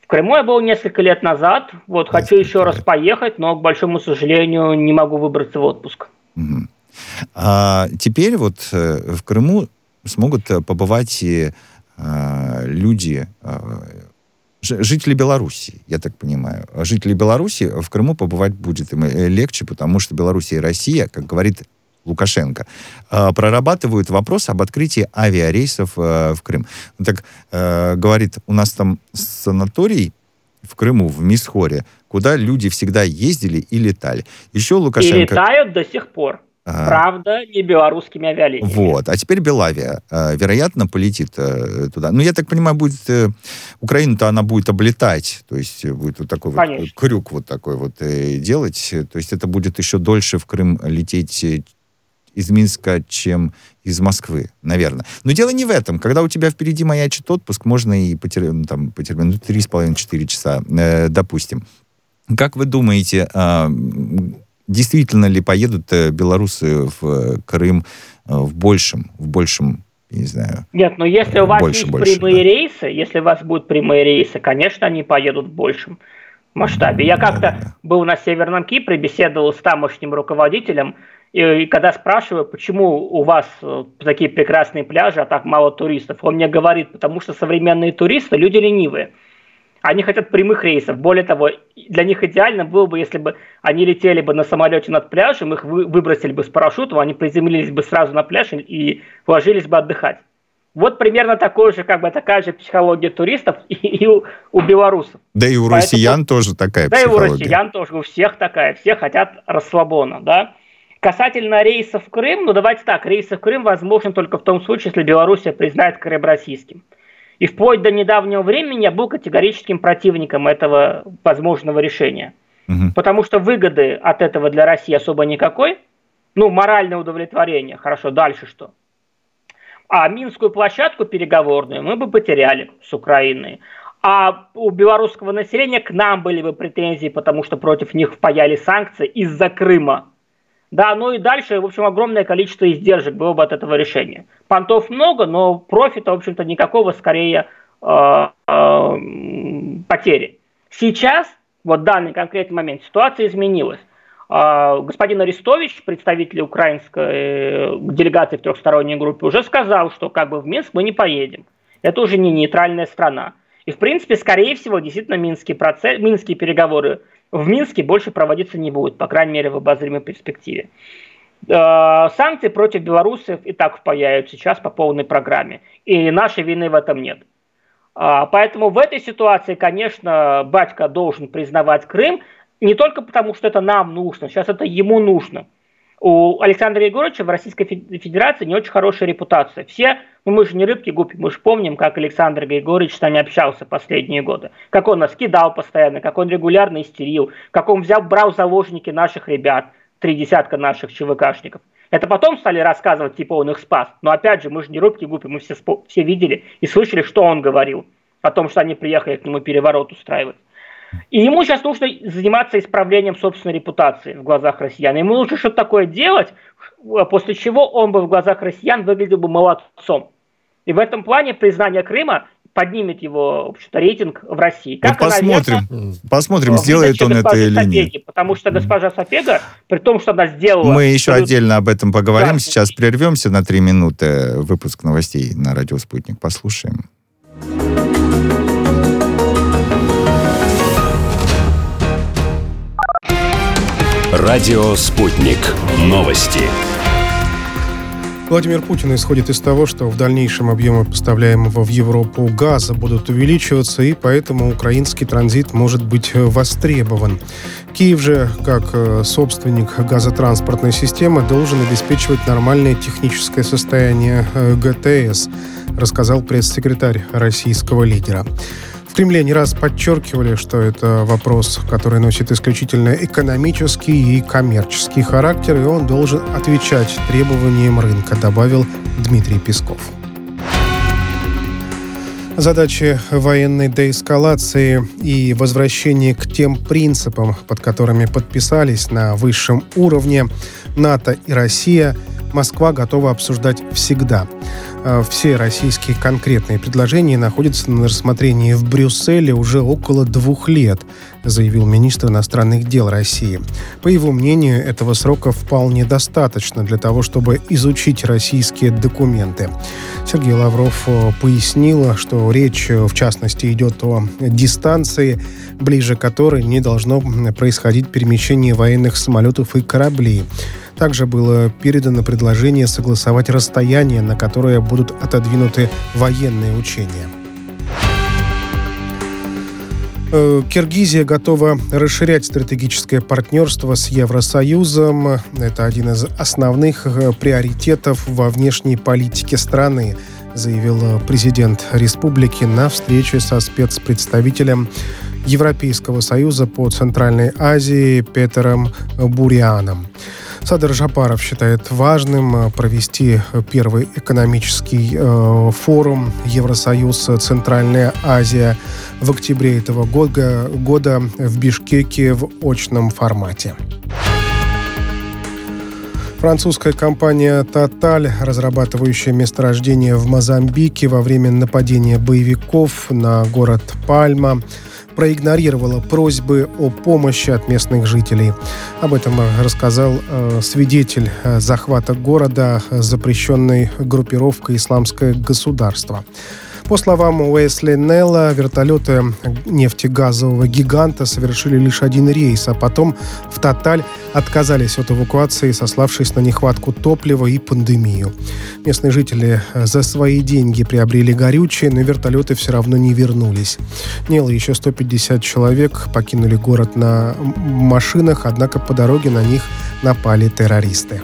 [0.05, 1.71] В Крыму я был несколько лет назад.
[1.87, 6.09] Вот хочу еще раз поехать, но, к большому сожалению, не могу выбраться в отпуск.
[6.35, 6.69] Мгм.
[7.33, 9.67] А теперь вот э, в Крыму
[10.05, 11.49] смогут э, побывать и
[11.97, 13.27] э, люди,
[14.61, 16.67] жители Беларуси, я так понимаю.
[16.83, 21.63] Жители Беларуси в Крыму побывать будет им легче, потому что Белоруссия и Россия, как говорит
[22.05, 22.65] Лукашенко,
[23.11, 26.65] э, прорабатывают вопрос об открытии авиарейсов э, в Крым.
[26.99, 30.13] Ну, Так э, говорит, у нас там санаторий
[30.61, 34.25] в Крыму, в Мисхоре, куда люди всегда ездили и летали.
[34.53, 35.17] Еще И Лукашенко...
[35.17, 36.41] летают до сих пор.
[36.67, 38.73] А, Правда, не белорусскими авиалиниями.
[38.73, 39.07] Вот.
[39.07, 42.11] А теперь Белавия, вероятно, полетит туда.
[42.11, 43.35] Ну, я так понимаю, будет...
[43.81, 45.43] Украину-то она будет облетать.
[45.47, 46.87] То есть будет вот такой вот Конечно.
[46.95, 48.95] крюк вот такой вот делать.
[49.11, 51.45] То есть это будет еще дольше в Крым лететь
[52.35, 55.05] из Минска, чем из Москвы, наверное.
[55.23, 55.99] Но дело не в этом.
[55.99, 60.61] Когда у тебя впереди маячит отпуск, можно и потерять, ну, там, потерять, ну, 3,5-4 часа,
[60.69, 61.63] э, допустим.
[62.37, 64.35] Как вы думаете, м,
[64.67, 67.85] действительно ли поедут э, белорусы в э, Крым
[68.27, 72.15] э, в большем, в большем, не знаю, Нет, но если у вас Больше, есть больше,
[72.15, 72.43] прямые да.
[72.43, 75.99] рейсы, если у вас будут прямые рейсы, конечно, они поедут в большем
[76.53, 77.05] масштабе.
[77.05, 80.95] Я как-то был на Северном Кипре, беседовал с тамошним руководителем,
[81.35, 86.19] и, и когда спрашиваю, почему у вас э, такие прекрасные пляжи, а так мало туристов,
[86.21, 89.11] он мне говорит, потому что современные туристы люди ленивые.
[89.81, 90.97] Они хотят прямых рейсов.
[90.97, 95.09] Более того, для них идеально было бы, если бы они летели бы на самолете над
[95.09, 99.67] пляжем, их вы- выбросили бы с парашютом, они приземлились бы сразу на пляж и- ложились
[99.67, 100.19] бы отдыхать.
[100.73, 105.19] Вот примерно такой же, как бы такая же психология туристов и, и у, у белорусов.
[105.33, 107.31] Да и у Поэтому- россиян тоже такая Да и у психология.
[107.33, 110.55] россиян тоже, у всех такая, все хотят расслабона, да.
[111.05, 114.85] Касательно рейсов в Крым, ну давайте так, рейсы в Крым возможны только в том случае,
[114.87, 116.83] если Белоруссия признает Крым российским.
[117.37, 122.33] И вплоть до недавнего времени я был категорическим противником этого возможного решения.
[122.65, 122.91] Мгм.
[122.95, 125.77] Потому что выгоды от этого для России особо никакой.
[126.33, 127.77] Ну, моральное удовлетворение.
[127.77, 128.71] Хорошо, дальше что?
[129.87, 133.59] А Минскую площадку переговорную мы бы потеряли с Украиной.
[134.01, 139.05] А у белорусского населения к нам были бы претензии, потому что против них впаяли санкции
[139.05, 140.09] из-за Крыма.
[140.75, 144.25] Да, ну и дальше, в общем, огромное количество издержек было бы от этого решения.
[144.49, 147.47] Понтов много, но профита, в общем-то, никакого, скорее,
[147.81, 148.91] э, э,
[149.87, 150.39] потери.
[150.69, 151.33] Сейчас,
[151.63, 153.79] вот в данный конкретный момент, ситуация изменилась.
[154.27, 160.41] А, Господин Арестович, представитель украинской э, делегации в трехсторонней группе, уже сказал, что как бы
[160.41, 161.45] в Минск мы не поедем.
[161.83, 163.31] Это уже не нейтральная страна.
[163.65, 166.99] И, в принципе, скорее всего, действительно, минские, процесс, минские переговоры
[167.35, 170.69] в Минске больше проводиться не будут, по крайней мере, в обозримой перспективе.
[171.47, 175.61] Э, Санкции против белорусов и так впаяют сейчас по полной программе.
[175.83, 177.19] И нашей вины в этом нет.
[177.93, 182.21] А, Поэтому в этой ситуации, конечно, батька должен признавать Крым,
[182.61, 185.45] не только потому, что это нам нужно, сейчас это ему нужно.
[186.01, 189.63] У Александра Егоровича в Российской Фе- Федерации не очень хорошая репутация.
[189.65, 193.19] Все, ну мы же не рыбки гупи, мы же помним, как Александр Егорович с нами
[193.19, 194.51] общался последние годы.
[194.69, 199.29] Как он нас кидал постоянно, как он регулярно истерил, как он взял, брал заложники наших
[199.29, 199.67] ребят,
[199.99, 201.61] три десятка наших ЧВКшников.
[201.91, 203.87] Это потом стали рассказывать, типа он их спас.
[204.01, 205.55] Но опять же, мы же не рубки гупи, мы все,
[205.87, 207.85] все видели и слышали, что он говорил
[208.21, 210.35] о том, что они приехали к нему переворот устраивать.
[211.11, 214.95] И ему сейчас нужно заниматься исправлением собственной репутации в глазах россиян.
[214.95, 216.33] Ему лучше что-то такое делать,
[217.09, 220.11] после чего он бы в глазах россиян выглядел бы молодцом.
[220.65, 224.77] И в этом плане признание Крыма поднимет его, в общем-то, рейтинг в России.
[224.77, 228.05] Как вот посмотрим, верно, посмотрим, сделает он это или Сапеги, нет.
[228.05, 230.71] Потому что госпожа Сапега, при том, что она сделала...
[230.71, 231.23] Мы еще абсолютно...
[231.23, 232.33] отдельно об этом поговорим.
[232.33, 234.39] Да, Сейчас прервемся на три минуты.
[234.39, 236.19] Выпуск новостей на радио «Спутник».
[236.19, 236.89] Послушаем.
[244.17, 245.39] Радио «Спутник».
[245.77, 246.39] Новости.
[248.29, 253.83] Владимир Путин исходит из того, что в дальнейшем объемы поставляемого в Европу газа будут увеличиваться,
[253.83, 257.19] и поэтому украинский транзит может быть востребован.
[257.73, 265.27] Киев же, как э, собственник газотранспортной системы, должен обеспечивать нормальное техническое состояние э, ГТС,
[265.77, 268.25] рассказал пресс-секретарь российского лидера.
[268.95, 275.65] Кремле не раз подчеркивали, что это вопрос, который носит исключительно экономический и коммерческий характер, и
[275.65, 278.65] он должен отвечать требованиям рынка, добавил
[278.99, 279.81] Дмитрий Песков.
[282.37, 290.25] Задачи военной деэскалации и возвращения к тем принципам, под которыми подписались на высшем уровне
[290.75, 291.95] НАТО и Россия,
[292.35, 294.27] Москва готова обсуждать всегда.
[294.83, 300.81] Э, все российские конкретные предложения находятся на рассмотрении в Брюсселе уже около двух лет,
[301.23, 303.39] заявил министр иностранных дел России.
[303.81, 309.49] По его мнению, этого срока вполне достаточно для того, чтобы изучить российские документы.
[310.05, 315.21] Сергей Лавров э, пояснил, что речь, в частности, идет о дистанции,
[315.53, 320.25] ближе которой не должно происходить перемещение военных самолетов и кораблей.
[320.77, 327.07] Также было передано предложение согласовать расстояние, на которое будут отодвинуты военные учения.
[330.11, 335.19] Э, Киргизия готова расширять стратегическое партнерство с Евросоюзом.
[335.37, 339.97] Это один из основных э, приоритетов во внешней политике страны,
[340.33, 344.69] заявил президент республики на встрече со спецпредставителем
[345.25, 349.87] Европейского союза по Центральной Азии Петером Бурианом.
[350.45, 353.19] Садыр Жапаров считает важным э, провести
[353.51, 358.55] первый экономический э, форум Евросоюз Центральная Азия
[359.01, 363.55] в октябре этого года, года в Бишкеке в очном формате.
[366.19, 374.41] Французская компания Total, разрабатывающая месторождение в Мозамбике во время нападения боевиков на город Пальма,
[374.95, 378.33] проигнорировала просьбы о помощи от местных жителей.
[378.81, 386.03] Об этом рассказал э, свидетель э, захвата города запрещенной группировкой «Исламское государство».
[386.67, 389.03] По словам Уэсли Нелла, вертолеты
[389.45, 392.95] нефтегазового гиганта совершили лишь один рейс, а потом
[393.31, 398.13] в Тоталь отказались от эвакуации, сославшись на нехватку топлива и пандемию.
[398.65, 403.59] Местные жители за свои деньги приобрели горючее, но вертолеты все равно не вернулись.
[404.09, 409.43] Нелла еще 150 человек покинули город на машинах, однако по дороге на них
[409.83, 411.03] напали террористы.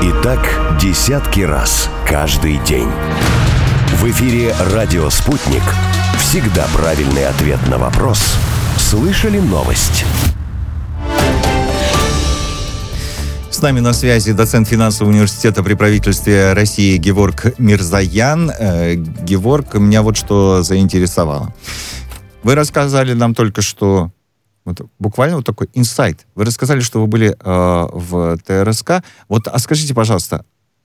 [0.00, 0.38] И так
[0.80, 2.88] десятки раз каждый день.
[3.94, 5.62] В эфире «Радио Спутник».
[6.20, 8.36] Всегда правильный ответ на вопрос.
[8.76, 10.04] Слышали новость?
[13.50, 18.52] С нами на связи доцент финансового университета при правительстве России Геворг Мирзаян.
[18.56, 21.52] Э, Геворг, меня вот что заинтересовало.
[22.44, 24.12] Вы рассказали нам только что
[24.68, 26.26] вот буквально вот такой инсайт.
[26.34, 29.02] Вы рассказали, что вы были э, в ТРСК.
[29.28, 30.44] Вот, а скажите, пожалуйста,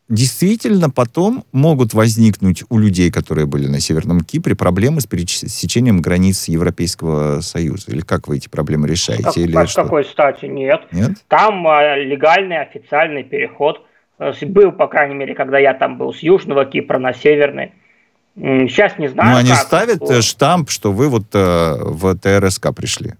[0.10, 6.48] действительно потом могут возникнуть у людей, которые были на Северном Кипре, проблемы с пересечением границ
[6.48, 7.92] Европейского Союза?
[7.92, 9.24] Или как вы эти проблемы решаете?
[9.24, 9.84] Как, Или что?
[9.84, 10.46] какой стати?
[10.46, 10.82] Нет.
[10.92, 11.12] Нет?
[11.28, 13.82] Там э, легальный официальный переход.
[14.20, 17.74] Э, был, по крайней мере, когда я там был, с Южного Кипра на Северный.
[18.36, 19.32] Сейчас не знаю.
[19.32, 19.60] Но они как.
[19.60, 23.14] ставят штамп, что вы вот э, в ТРСК пришли.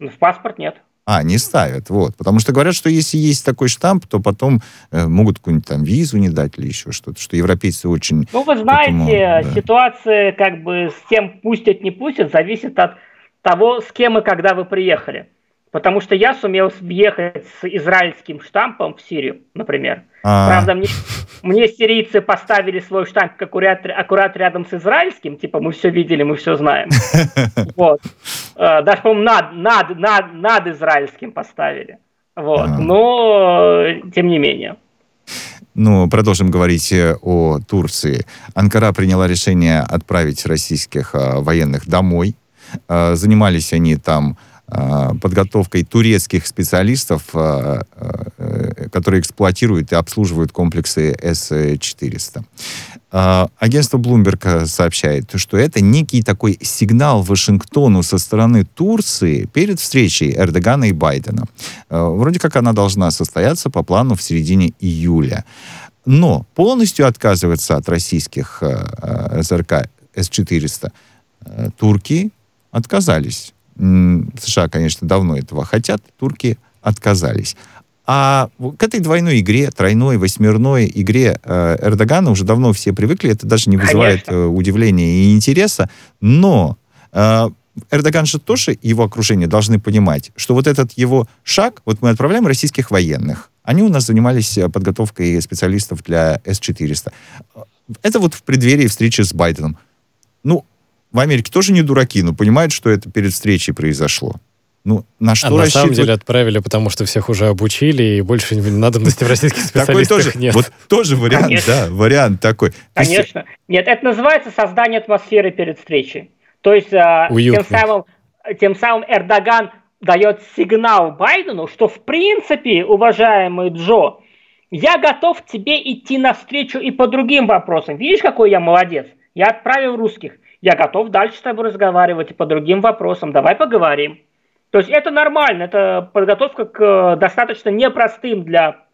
[0.00, 0.76] В паспорт нет.
[1.06, 2.14] А, не ставят, вот.
[2.16, 4.60] Потому что говорят, что если есть такой штамп, то потом
[4.92, 8.28] э, могут какую-нибудь там визу не дать или еще что-то, что европейцы очень...
[8.32, 9.60] Ну, вы знаете, этому, да.
[9.60, 12.96] ситуация как бы с тем пустят, не пустят, зависит от
[13.42, 15.28] того, с кем и когда вы приехали.
[15.70, 20.02] Потому что я сумел въехать с израильским штампом в Сирию, например.
[20.24, 20.48] А...
[20.48, 20.88] Правда, мне,
[21.42, 26.36] мне сирийцы поставили свой штамп аккурат, аккурат рядом с израильским, типа мы все видели, мы
[26.36, 26.88] все знаем.
[27.76, 28.00] Вот.
[28.56, 31.98] Э, даже, по-моему, над, над, над, над израильским поставили.
[32.34, 32.68] Вот.
[32.78, 34.76] Но, тем не менее.
[35.74, 38.26] Ну, продолжим говорить э, о Турции.
[38.54, 42.34] Анкара приняла решение отправить российских э, военных домой.
[42.88, 44.36] Занимались они там
[44.70, 47.82] подготовкой турецких специалистов, э,
[48.36, 52.44] э, которые эксплуатируют и обслуживают комплексы С-400.
[53.10, 60.84] Агентство Bloomberg сообщает, что это некий такой сигнал Вашингтону со стороны Турции перед встречей Эрдогана
[60.84, 61.46] и Байдена.
[61.88, 65.44] Вроде как она должна состояться по плану в середине июля.
[66.06, 68.62] Но полностью отказываться от российских
[69.42, 70.92] СРК С-400
[71.76, 72.30] турки
[72.70, 73.52] отказались.
[73.80, 77.56] США, конечно, давно этого хотят, турки отказались.
[78.06, 83.46] А к этой двойной игре, тройной, восьмерной игре э, Эрдогана уже давно все привыкли, это
[83.46, 85.88] даже не вызывает э, удивления и интереса,
[86.20, 86.76] но
[87.12, 87.48] э,
[87.90, 92.46] Эрдоган же тоже, его окружение должны понимать, что вот этот его шаг, вот мы отправляем
[92.46, 97.12] российских военных, они у нас занимались э, подготовкой специалистов для С-400.
[98.02, 99.78] Это вот в преддверии встречи с Байденом.
[101.12, 104.34] В Америке тоже не дураки, но понимают, что это перед встречей произошло.
[104.84, 108.56] Ну, на что а на самом деле отправили, потому что всех уже обучили, и больше
[108.56, 110.54] надобности в российских специалистах тоже, нет.
[110.54, 111.74] Вот тоже вариант, Конечно.
[111.74, 112.72] да, вариант такой.
[112.94, 113.44] Конечно.
[113.68, 116.30] Нет, это называется создание атмосферы перед встречей.
[116.62, 118.04] То есть а, тем самым,
[118.58, 119.70] тем самым Эрдоган
[120.00, 124.20] дает сигнал Байдену, что в принципе, уважаемый Джо,
[124.70, 127.98] я готов тебе идти навстречу и по другим вопросам.
[127.98, 129.06] Видишь, какой я молодец?
[129.34, 134.20] Я отправил русских я готов дальше с тобой разговаривать и по другим вопросам, давай поговорим.
[134.70, 138.84] То есть это нормально, это подготовка к э, достаточно непростым для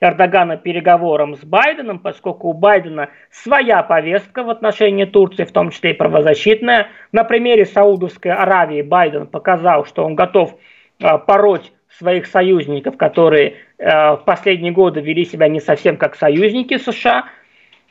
[0.00, 5.90] Эрдогана переговорам с Байденом, поскольку у Байдена своя повестка в отношении Турции, в том числе
[5.90, 6.88] и правозащитная.
[7.12, 10.56] На примере Саудовской Аравии Байден показал, что он готов
[11.00, 16.76] э, пороть своих союзников, которые э, в последние годы вели себя не совсем как союзники
[16.76, 17.24] США,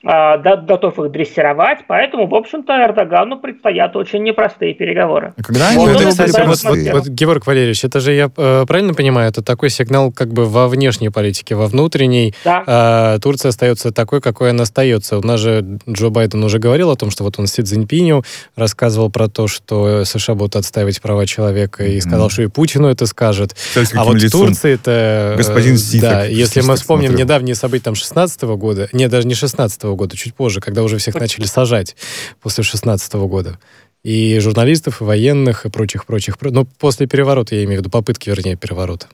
[0.05, 5.33] готов их дрессировать, поэтому, в общем-то, Эрдогану предстоят очень непростые переговоры.
[5.37, 8.93] А когда вот, это, кстати, вот, вот, вот, Георг Валерьевич, это же, я э, правильно
[8.93, 12.35] понимаю, это такой сигнал как бы во внешней политике, во внутренней.
[12.43, 13.15] Да.
[13.15, 15.17] Э, Турция остается такой, какой она остается.
[15.17, 18.23] У нас же Джо Байден уже говорил о том, что вот он Си Цзиньпиню
[18.55, 22.31] рассказывал про то, что США будут отстаивать права человека, и сказал, mm.
[22.31, 23.55] что и Путину это скажет.
[23.95, 24.41] а вот лицом?
[24.41, 25.33] в Турции это...
[25.33, 25.99] Э, Господин Си.
[25.99, 27.25] Да, если мы вспомним смотрел.
[27.25, 30.84] недавние события там 16 -го года, не, даже не 16 -го года, чуть позже, когда
[30.84, 31.95] уже всех начали сажать
[32.41, 33.60] после 16 года.
[34.03, 36.36] И журналистов, и военных, и прочих-прочих.
[36.41, 39.08] Ну, после переворота, я имею в виду, попытки, вернее, переворота.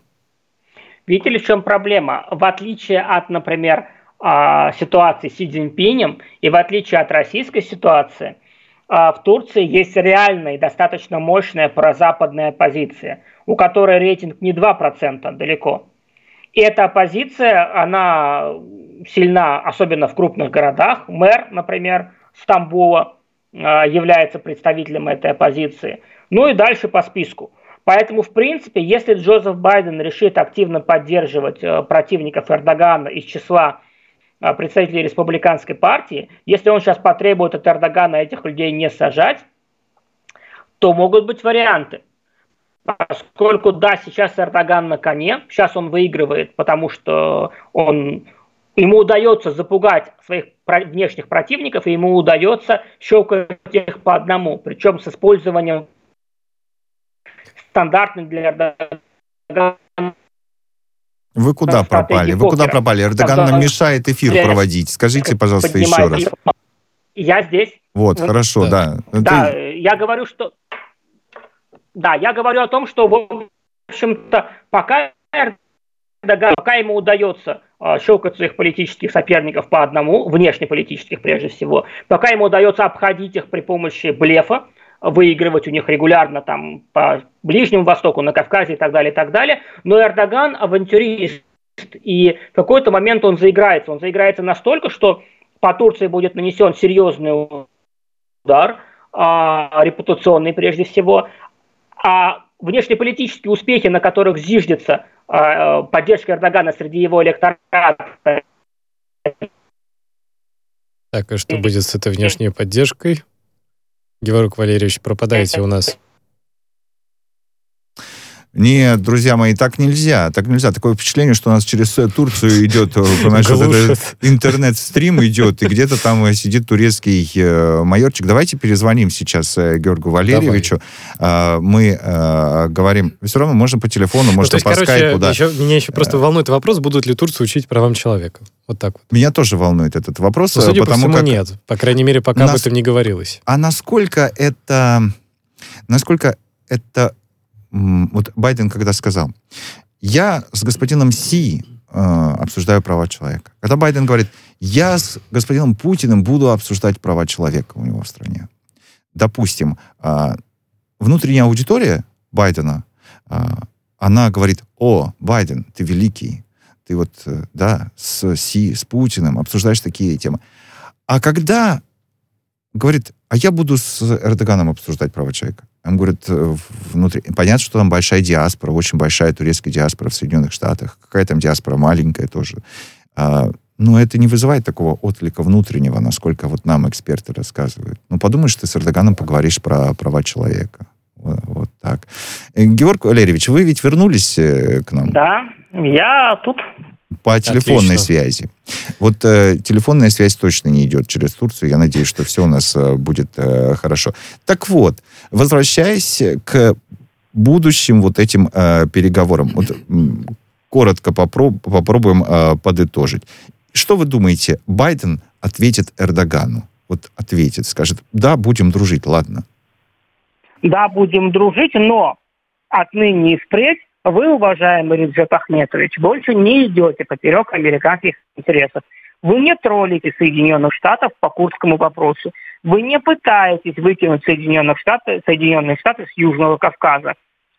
[1.08, 2.26] Видите ли, в чем проблема?
[2.30, 3.86] В отличие от, например,
[4.20, 8.36] а, ситуации с Си Цзиньпинем и в отличие от российской ситуации,
[8.88, 15.38] а, в Турции есть реальная и достаточно мощная прозападная оппозиция, у которой рейтинг не 2%
[15.38, 15.88] далеко.
[16.54, 18.54] И эта оппозиция, она
[19.08, 21.08] сильна, особенно в крупных городах.
[21.08, 23.18] Мэр, например, Стамбула
[23.54, 26.02] э, является представителем этой оппозиции.
[26.30, 27.52] Ну и дальше по списку.
[27.84, 33.82] Поэтому, в принципе, если Джозеф Байден решит активно поддерживать э, противников Эрдогана из числа
[34.40, 39.44] э, представителей республиканской партии, если он сейчас потребует от Эрдогана этих людей не сажать,
[40.80, 42.04] то могут быть варианты.
[42.84, 48.26] Поскольку, да, сейчас Эрдоган на коне, сейчас он выигрывает, потому что он
[48.76, 55.08] ему удается запугать своих внешних противников, и ему удается щелкать их по одному, причем с
[55.08, 55.88] использованием
[57.70, 58.78] стандартных для
[61.34, 62.34] вы куда пропали?
[62.34, 63.04] Вы куда пропали?
[63.04, 64.90] Эрдоган нам мешает эфир проводить.
[64.90, 66.24] Скажите, пожалуйста, еще раз.
[67.16, 67.74] Я здесь.
[67.94, 68.98] Вот, хорошо, да.
[69.12, 70.54] Да, я говорю, что...
[71.94, 73.48] Да, я говорю о том, что, в
[73.90, 81.48] общем-то, пока Эрдоган, пока ему удается а, щелкать своих политических соперников по одному, внешнеполитических прежде
[81.48, 84.66] всего, пока ему удается обходить их при помощи блефа,
[85.02, 89.32] выигрывать у них регулярно там по Ближнему Востоку, на Кавказе и так далее, и так
[89.32, 89.62] далее.
[89.84, 91.44] Но Эрдоган авантюрист,
[91.94, 93.92] и в какой-то момент он заиграется.
[93.92, 95.24] Он заиграется настолько, что
[95.60, 97.66] по Турции будет нанесен серьезный
[98.44, 98.78] удар,
[99.12, 101.30] а, репутационный прежде всего,
[101.96, 108.44] а внешнеполитические успехи, на которых зиждется э, поддержка Эрдогана среди его электората.
[111.12, 113.24] Так, а что будет с этой внешней поддержкой?
[114.22, 115.98] Георг Валерьевич, пропадаете у нас.
[118.54, 120.30] Нет, друзья мои, так нельзя.
[120.32, 120.74] Так нельзя.
[120.74, 123.02] Такое впечатление, что у нас через Турцию идет, э,
[124.22, 128.28] интернет-стрим идет, и где-то там э, сидит турецкий э, майорчик.
[128.28, 130.82] Давайте перезвоним сейчас Георгу Валерьевичу.
[131.18, 131.98] Э, мы
[132.70, 135.18] говорим, все равно можно по телефону, можно ну, по скайпу.
[135.18, 138.42] Меня еще просто волнует вопрос, будут ли турцы учить правам человека.
[138.68, 139.04] Вот так вот.
[139.12, 140.56] Меня тоже волнует этот вопрос.
[140.58, 141.54] Ну, судя по всему, нет.
[141.68, 143.42] По крайней мере, пока об этом не говорилось.
[143.46, 145.04] А насколько это...
[145.88, 146.36] Насколько
[146.68, 147.16] это
[147.72, 149.32] вот Байден когда сказал,
[150.00, 153.52] я с господином Си э, обсуждаю права человека.
[153.60, 154.28] Когда Байден говорит,
[154.60, 158.50] я с господином Путиным буду обсуждать права человека у него в стране.
[159.14, 160.36] Допустим, э,
[161.00, 162.84] внутренняя аудитория Байдена,
[163.30, 163.38] э,
[163.98, 166.44] она говорит, о, Байден, ты великий,
[166.86, 170.40] ты вот, э, да, с Си, с Путиным обсуждаешь такие темы.
[171.06, 171.82] А когда
[172.74, 175.66] говорит, а я буду с Эрдоганом обсуждать права человека.
[175.84, 176.56] Он говорит, э,
[176.94, 177.22] внутри...
[177.36, 180.98] Понятно, что там большая диаспора, очень большая турецкая диаспора в Соединенных Штатах.
[181.02, 182.58] Какая там диаспора маленькая тоже.
[183.16, 188.00] А, но это не вызывает такого отклика внутреннего, насколько вот нам эксперты рассказывают.
[188.10, 190.86] Ну, подумаешь, ты с Эрдоганом поговоришь про права человека.
[191.16, 192.08] Вот, вот так.
[192.54, 195.10] Э, Георг Валерьевич, вы ведь вернулись э, к нам?
[195.10, 196.58] Да, я тут
[197.24, 198.06] по телефонной Отлично.
[198.06, 198.50] связи.
[199.00, 201.70] Вот э, телефонная связь точно не идет через Турцию.
[201.70, 204.14] Я надеюсь, что все у нас э, будет э, хорошо.
[204.46, 206.76] Так вот, возвращаясь к
[207.34, 209.72] будущим вот этим э, переговорам, вот,
[210.70, 213.24] коротко попроб, попробуем э, подытожить.
[213.74, 216.68] Что вы думаете, Байден ответит Эрдогану?
[216.88, 219.44] Вот ответит, скажет, да, будем дружить, ладно.
[220.62, 222.18] Да, будем дружить, но
[222.70, 228.84] отныне и впредь вы, уважаемый Реджеп Ахметович, больше не идете поперек американских интересов.
[229.22, 232.32] Вы не троллите Соединенных Штатов по курдскому вопросу.
[232.64, 237.14] Вы не пытаетесь вытянуть Соединенных Штаты, Соединенные Штаты с Южного Кавказа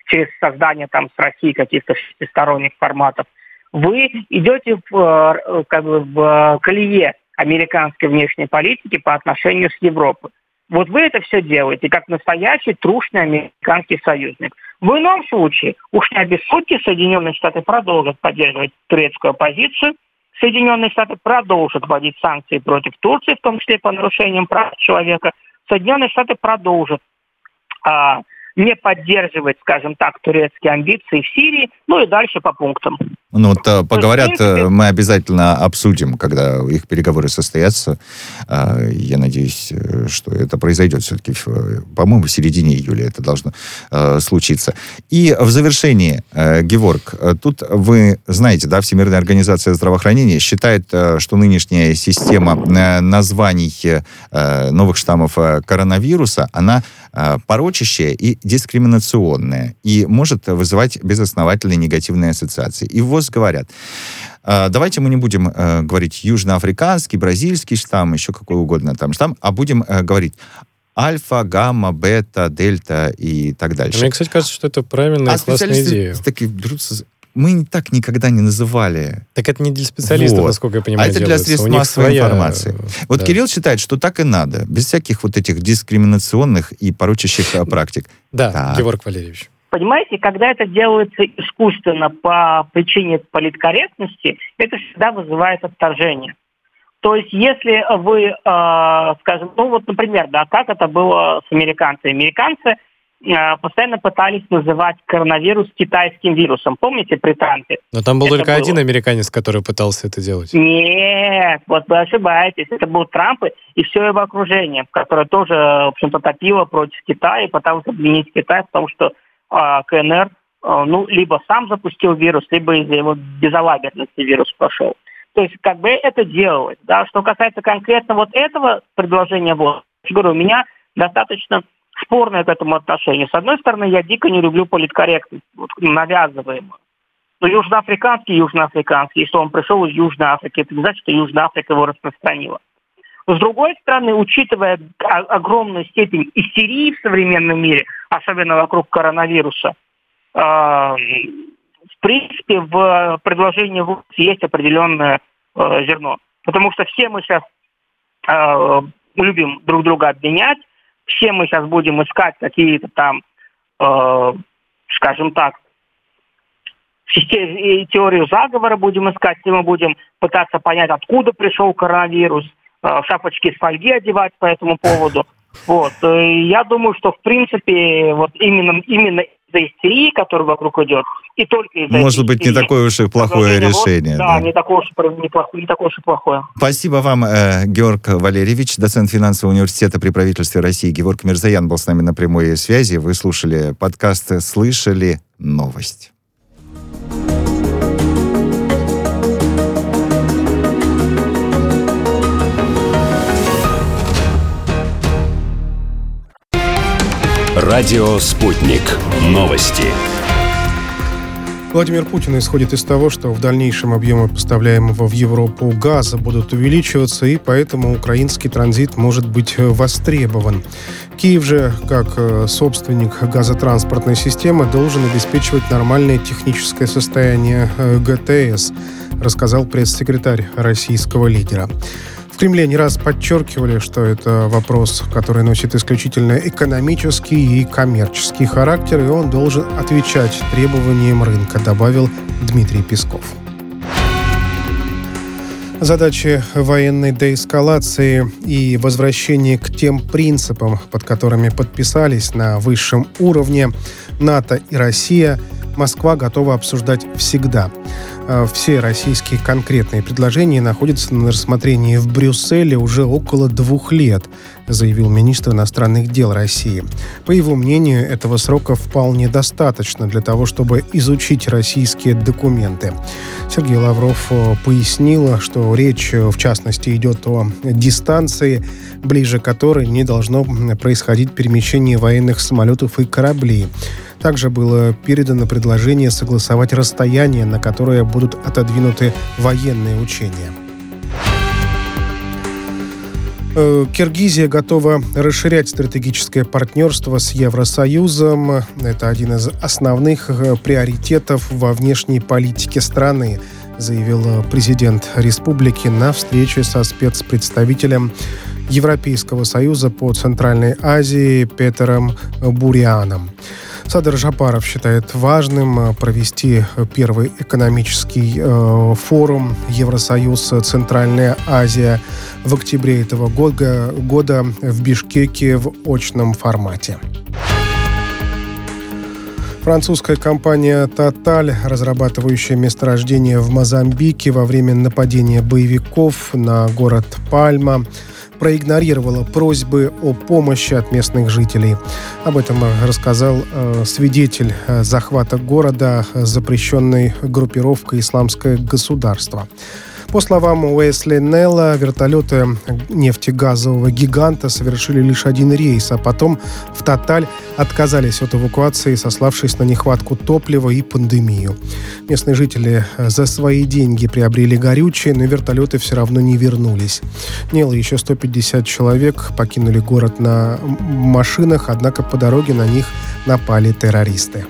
[0.07, 3.27] через создание там с Россией каких-то шестисторонних форматов.
[3.73, 10.31] Вы идете в, э, как бы, в колее американской внешней политики по отношению с Европой.
[10.69, 14.55] Вот вы это все делаете как настоящий трушный американский союзник.
[14.83, 19.95] В ином случае, уж не обессудьте, Соединенные Штаты продолжат поддерживать турецкую оппозицию,
[20.41, 25.31] Соединенные Штаты продолжат вводить санкции против Турции, в том числе по нарушениям прав человека.
[25.69, 27.01] Соединенные Штаты продолжат
[27.87, 28.23] а,
[28.57, 32.99] не поддерживать, скажем так, турецкие амбиции в Сирии, ну и дальше по пунктам.
[33.33, 34.61] Ну, вот э, поговорят, принципе...
[34.61, 37.99] Э, мы обязательно обсудим, когда их переговоры состоятся.
[38.47, 41.33] А, я надеюсь, э, что это произойдет все-таки,
[41.97, 43.53] по-моему, в середине июля это должно
[44.21, 44.75] случиться.
[45.11, 52.55] И в завершении, Геворг, тут вы знаете, да, Всемирная организация здравоохранения считает, что нынешняя система
[53.01, 53.73] названий
[54.31, 56.83] новых штаммов коронавируса, она
[57.47, 62.87] порочащая и дискриминационная, и может вызывать безосновательные негативные ассоциации.
[62.87, 63.71] И ВОЗ говорят,
[64.43, 69.37] «А, давайте мы не будем э, говорить южноафриканский, бразильский штамм, еще какой угодно там штамм,
[69.41, 70.35] а будем э, говорить
[70.99, 74.01] альфа, гамма, бета, дельта и так дальше.
[74.01, 76.15] Мне, кстати, кажется, что это правильная а классная идея.
[76.17, 76.51] Такие
[77.35, 79.27] мы так никогда не называли.
[79.33, 80.49] Так это не для специалистов, вот.
[80.49, 81.47] насколько я понимаю, А это делается.
[81.47, 82.25] для средств массовой своя...
[82.25, 82.75] информации.
[83.09, 83.27] Вот да.
[83.27, 88.07] Кирилл считает, что так и надо, без всяких вот этих дискриминационных и порочащих э, практик.
[88.33, 88.77] Да, так.
[88.77, 89.49] Георг Валерьевич.
[89.73, 96.35] Понимаете, когда это делается искусственно по причине политкорректности, это всегда вызывает отторжение.
[97.01, 102.13] То есть, если вы, э, скажем, ну вот, например, да, как это было с американцами.
[102.13, 102.77] Американцы
[103.25, 106.77] Э, постоянно пытались называть коронавирус китайским вирусом.
[106.79, 107.79] Помните при Трампе?
[107.93, 108.57] Но там был это только было...
[108.57, 110.53] один американец, который пытался это делать.
[110.53, 112.67] Нет, вот вы ошибаетесь.
[112.71, 113.45] Это был Трамп
[113.75, 118.63] и все его окружение, которое тоже, в общем-то, топило против Китая и пыталось обвинить Китай
[118.63, 119.13] в том, что
[119.87, 120.31] КНР
[120.65, 124.95] э, ну, либо сам запустил вирус, либо из-за его безалаберности вирус пошел.
[125.35, 126.79] То есть, как бы это делалось.
[126.83, 127.07] Да?
[127.07, 131.63] Что касается конкретно вот этого предложения, вот, говорю, у меня достаточно
[132.03, 133.29] спорное к этому отношение.
[133.29, 136.79] С одной стороны, я дико не люблю политкорректность, вот, навязываемую.
[137.41, 141.73] Но южноафриканский, южноафриканский, если он пришел из Южной Африки, это не значит, что Южная Африка
[141.73, 142.61] его распространила.
[143.27, 149.75] С другой стороны, учитывая огромную степень истерии в современном мире, особенно вокруг коронавируса,
[150.35, 150.97] э, в
[152.01, 153.85] принципе, в предложении
[154.17, 155.21] есть определенное
[155.55, 156.19] э, зерно.
[156.45, 157.43] Потому что все мы сейчас
[158.29, 158.81] э,
[159.15, 160.59] любим друг друга обменять,
[161.05, 163.23] все мы сейчас будем искать какие-то там
[164.93, 165.57] скажем так,
[167.07, 172.45] теорию заговора будем искать, и мы будем пытаться понять, откуда пришел коронавирус,
[172.83, 175.27] шапочки из фольги одевать по этому поводу.
[175.67, 175.93] Вот.
[176.03, 181.05] Я думаю, что, в принципе, вот именно, именно из-за истерии, которая вокруг идет,
[181.37, 184.17] и только из-за Может быть, не такое уж и плохое решение.
[184.17, 184.87] Да, да, Не, такое уж,
[185.19, 186.43] не, плохое, не такое уж и плохое.
[186.57, 190.91] Спасибо вам, э, Георг Валерьевич, доцент финансового университета при правительстве России.
[190.91, 192.97] Георг Мирзаян был с нами на прямой связи.
[192.97, 196.12] Вы слушали подкаст «Слышали новость».
[207.55, 208.81] Радио «Спутник».
[209.29, 209.85] Новости.
[211.75, 217.27] Владимир Путин исходит из того, что в дальнейшем объемы поставляемого в Европу газа будут увеличиваться,
[217.27, 220.63] и поэтому украинский транзит может быть востребован.
[221.19, 228.73] Киев же, как э, собственник газотранспортной системы, должен обеспечивать нормальное техническое состояние э, ГТС,
[229.23, 231.69] рассказал пресс-секретарь российского лидера.
[232.33, 239.01] В Кремле не раз подчеркивали, что это вопрос, который носит исключительно экономический и коммерческий характер,
[239.01, 242.09] и он должен отвечать требованиям рынка, добавил
[242.49, 243.21] Дмитрий Песков.
[245.81, 253.71] Задачи военной деэскалации и возвращения к тем принципам, под которыми подписались на высшем уровне
[254.21, 255.39] НАТО и Россия,
[255.77, 257.71] Москва готова обсуждать всегда–
[258.53, 264.25] все российские конкретные предложения находятся на рассмотрении в Брюсселе уже около двух лет,
[264.69, 266.85] заявил министр иностранных дел России.
[267.27, 272.93] По его мнению, этого срока вполне достаточно для того, чтобы изучить российские документы.
[273.51, 278.65] Сергей Лавров э, пояснил, что речь, в частности, идет о дистанции,
[279.03, 280.45] ближе которой не должно
[280.81, 283.69] происходить перемещение военных самолетов и кораблей.
[284.23, 290.53] Также было передано предложение согласовать расстояние, на которое будут отодвинуты военные учения.
[293.55, 298.63] Э, Киргизия готова расширять стратегическое партнерство с Евросоюзом.
[298.81, 303.41] Это один из основных э, приоритетов во внешней политике страны,
[303.77, 308.13] заявил э, президент республики на встрече со спецпредставителем
[308.71, 313.31] Европейского союза по Центральной Азии Петером Бурианом.
[313.87, 316.65] Садыр Жапаров считает важным э, провести
[316.95, 322.01] первый экономический э, форум Евросоюз Центральная Азия
[322.45, 326.99] в октябре этого года, года в Бишкеке в очном формате.
[329.63, 337.85] Французская компания «Тоталь», разрабатывающая месторождение в Мозамбике во время нападения боевиков на город Пальма,
[338.43, 341.77] проигнорировала просьбы о помощи от местных жителей.
[342.25, 349.47] Об этом рассказал э, свидетель э, захвата города запрещенной группировкой «Исламское государство».
[350.13, 352.47] По словам Уэсли Нелла, вертолеты
[352.91, 356.39] нефтегазового гиганта совершили лишь один рейс, а потом
[356.75, 361.57] в Тоталь отказались от эвакуации, сославшись на нехватку топлива и пандемию.
[362.11, 367.01] Местные жители за свои деньги приобрели горючее, но вертолеты все равно не вернулись.
[367.51, 372.85] Нелла и еще 150 человек покинули город на машинах, однако по дороге на них
[373.25, 374.45] напали террористы.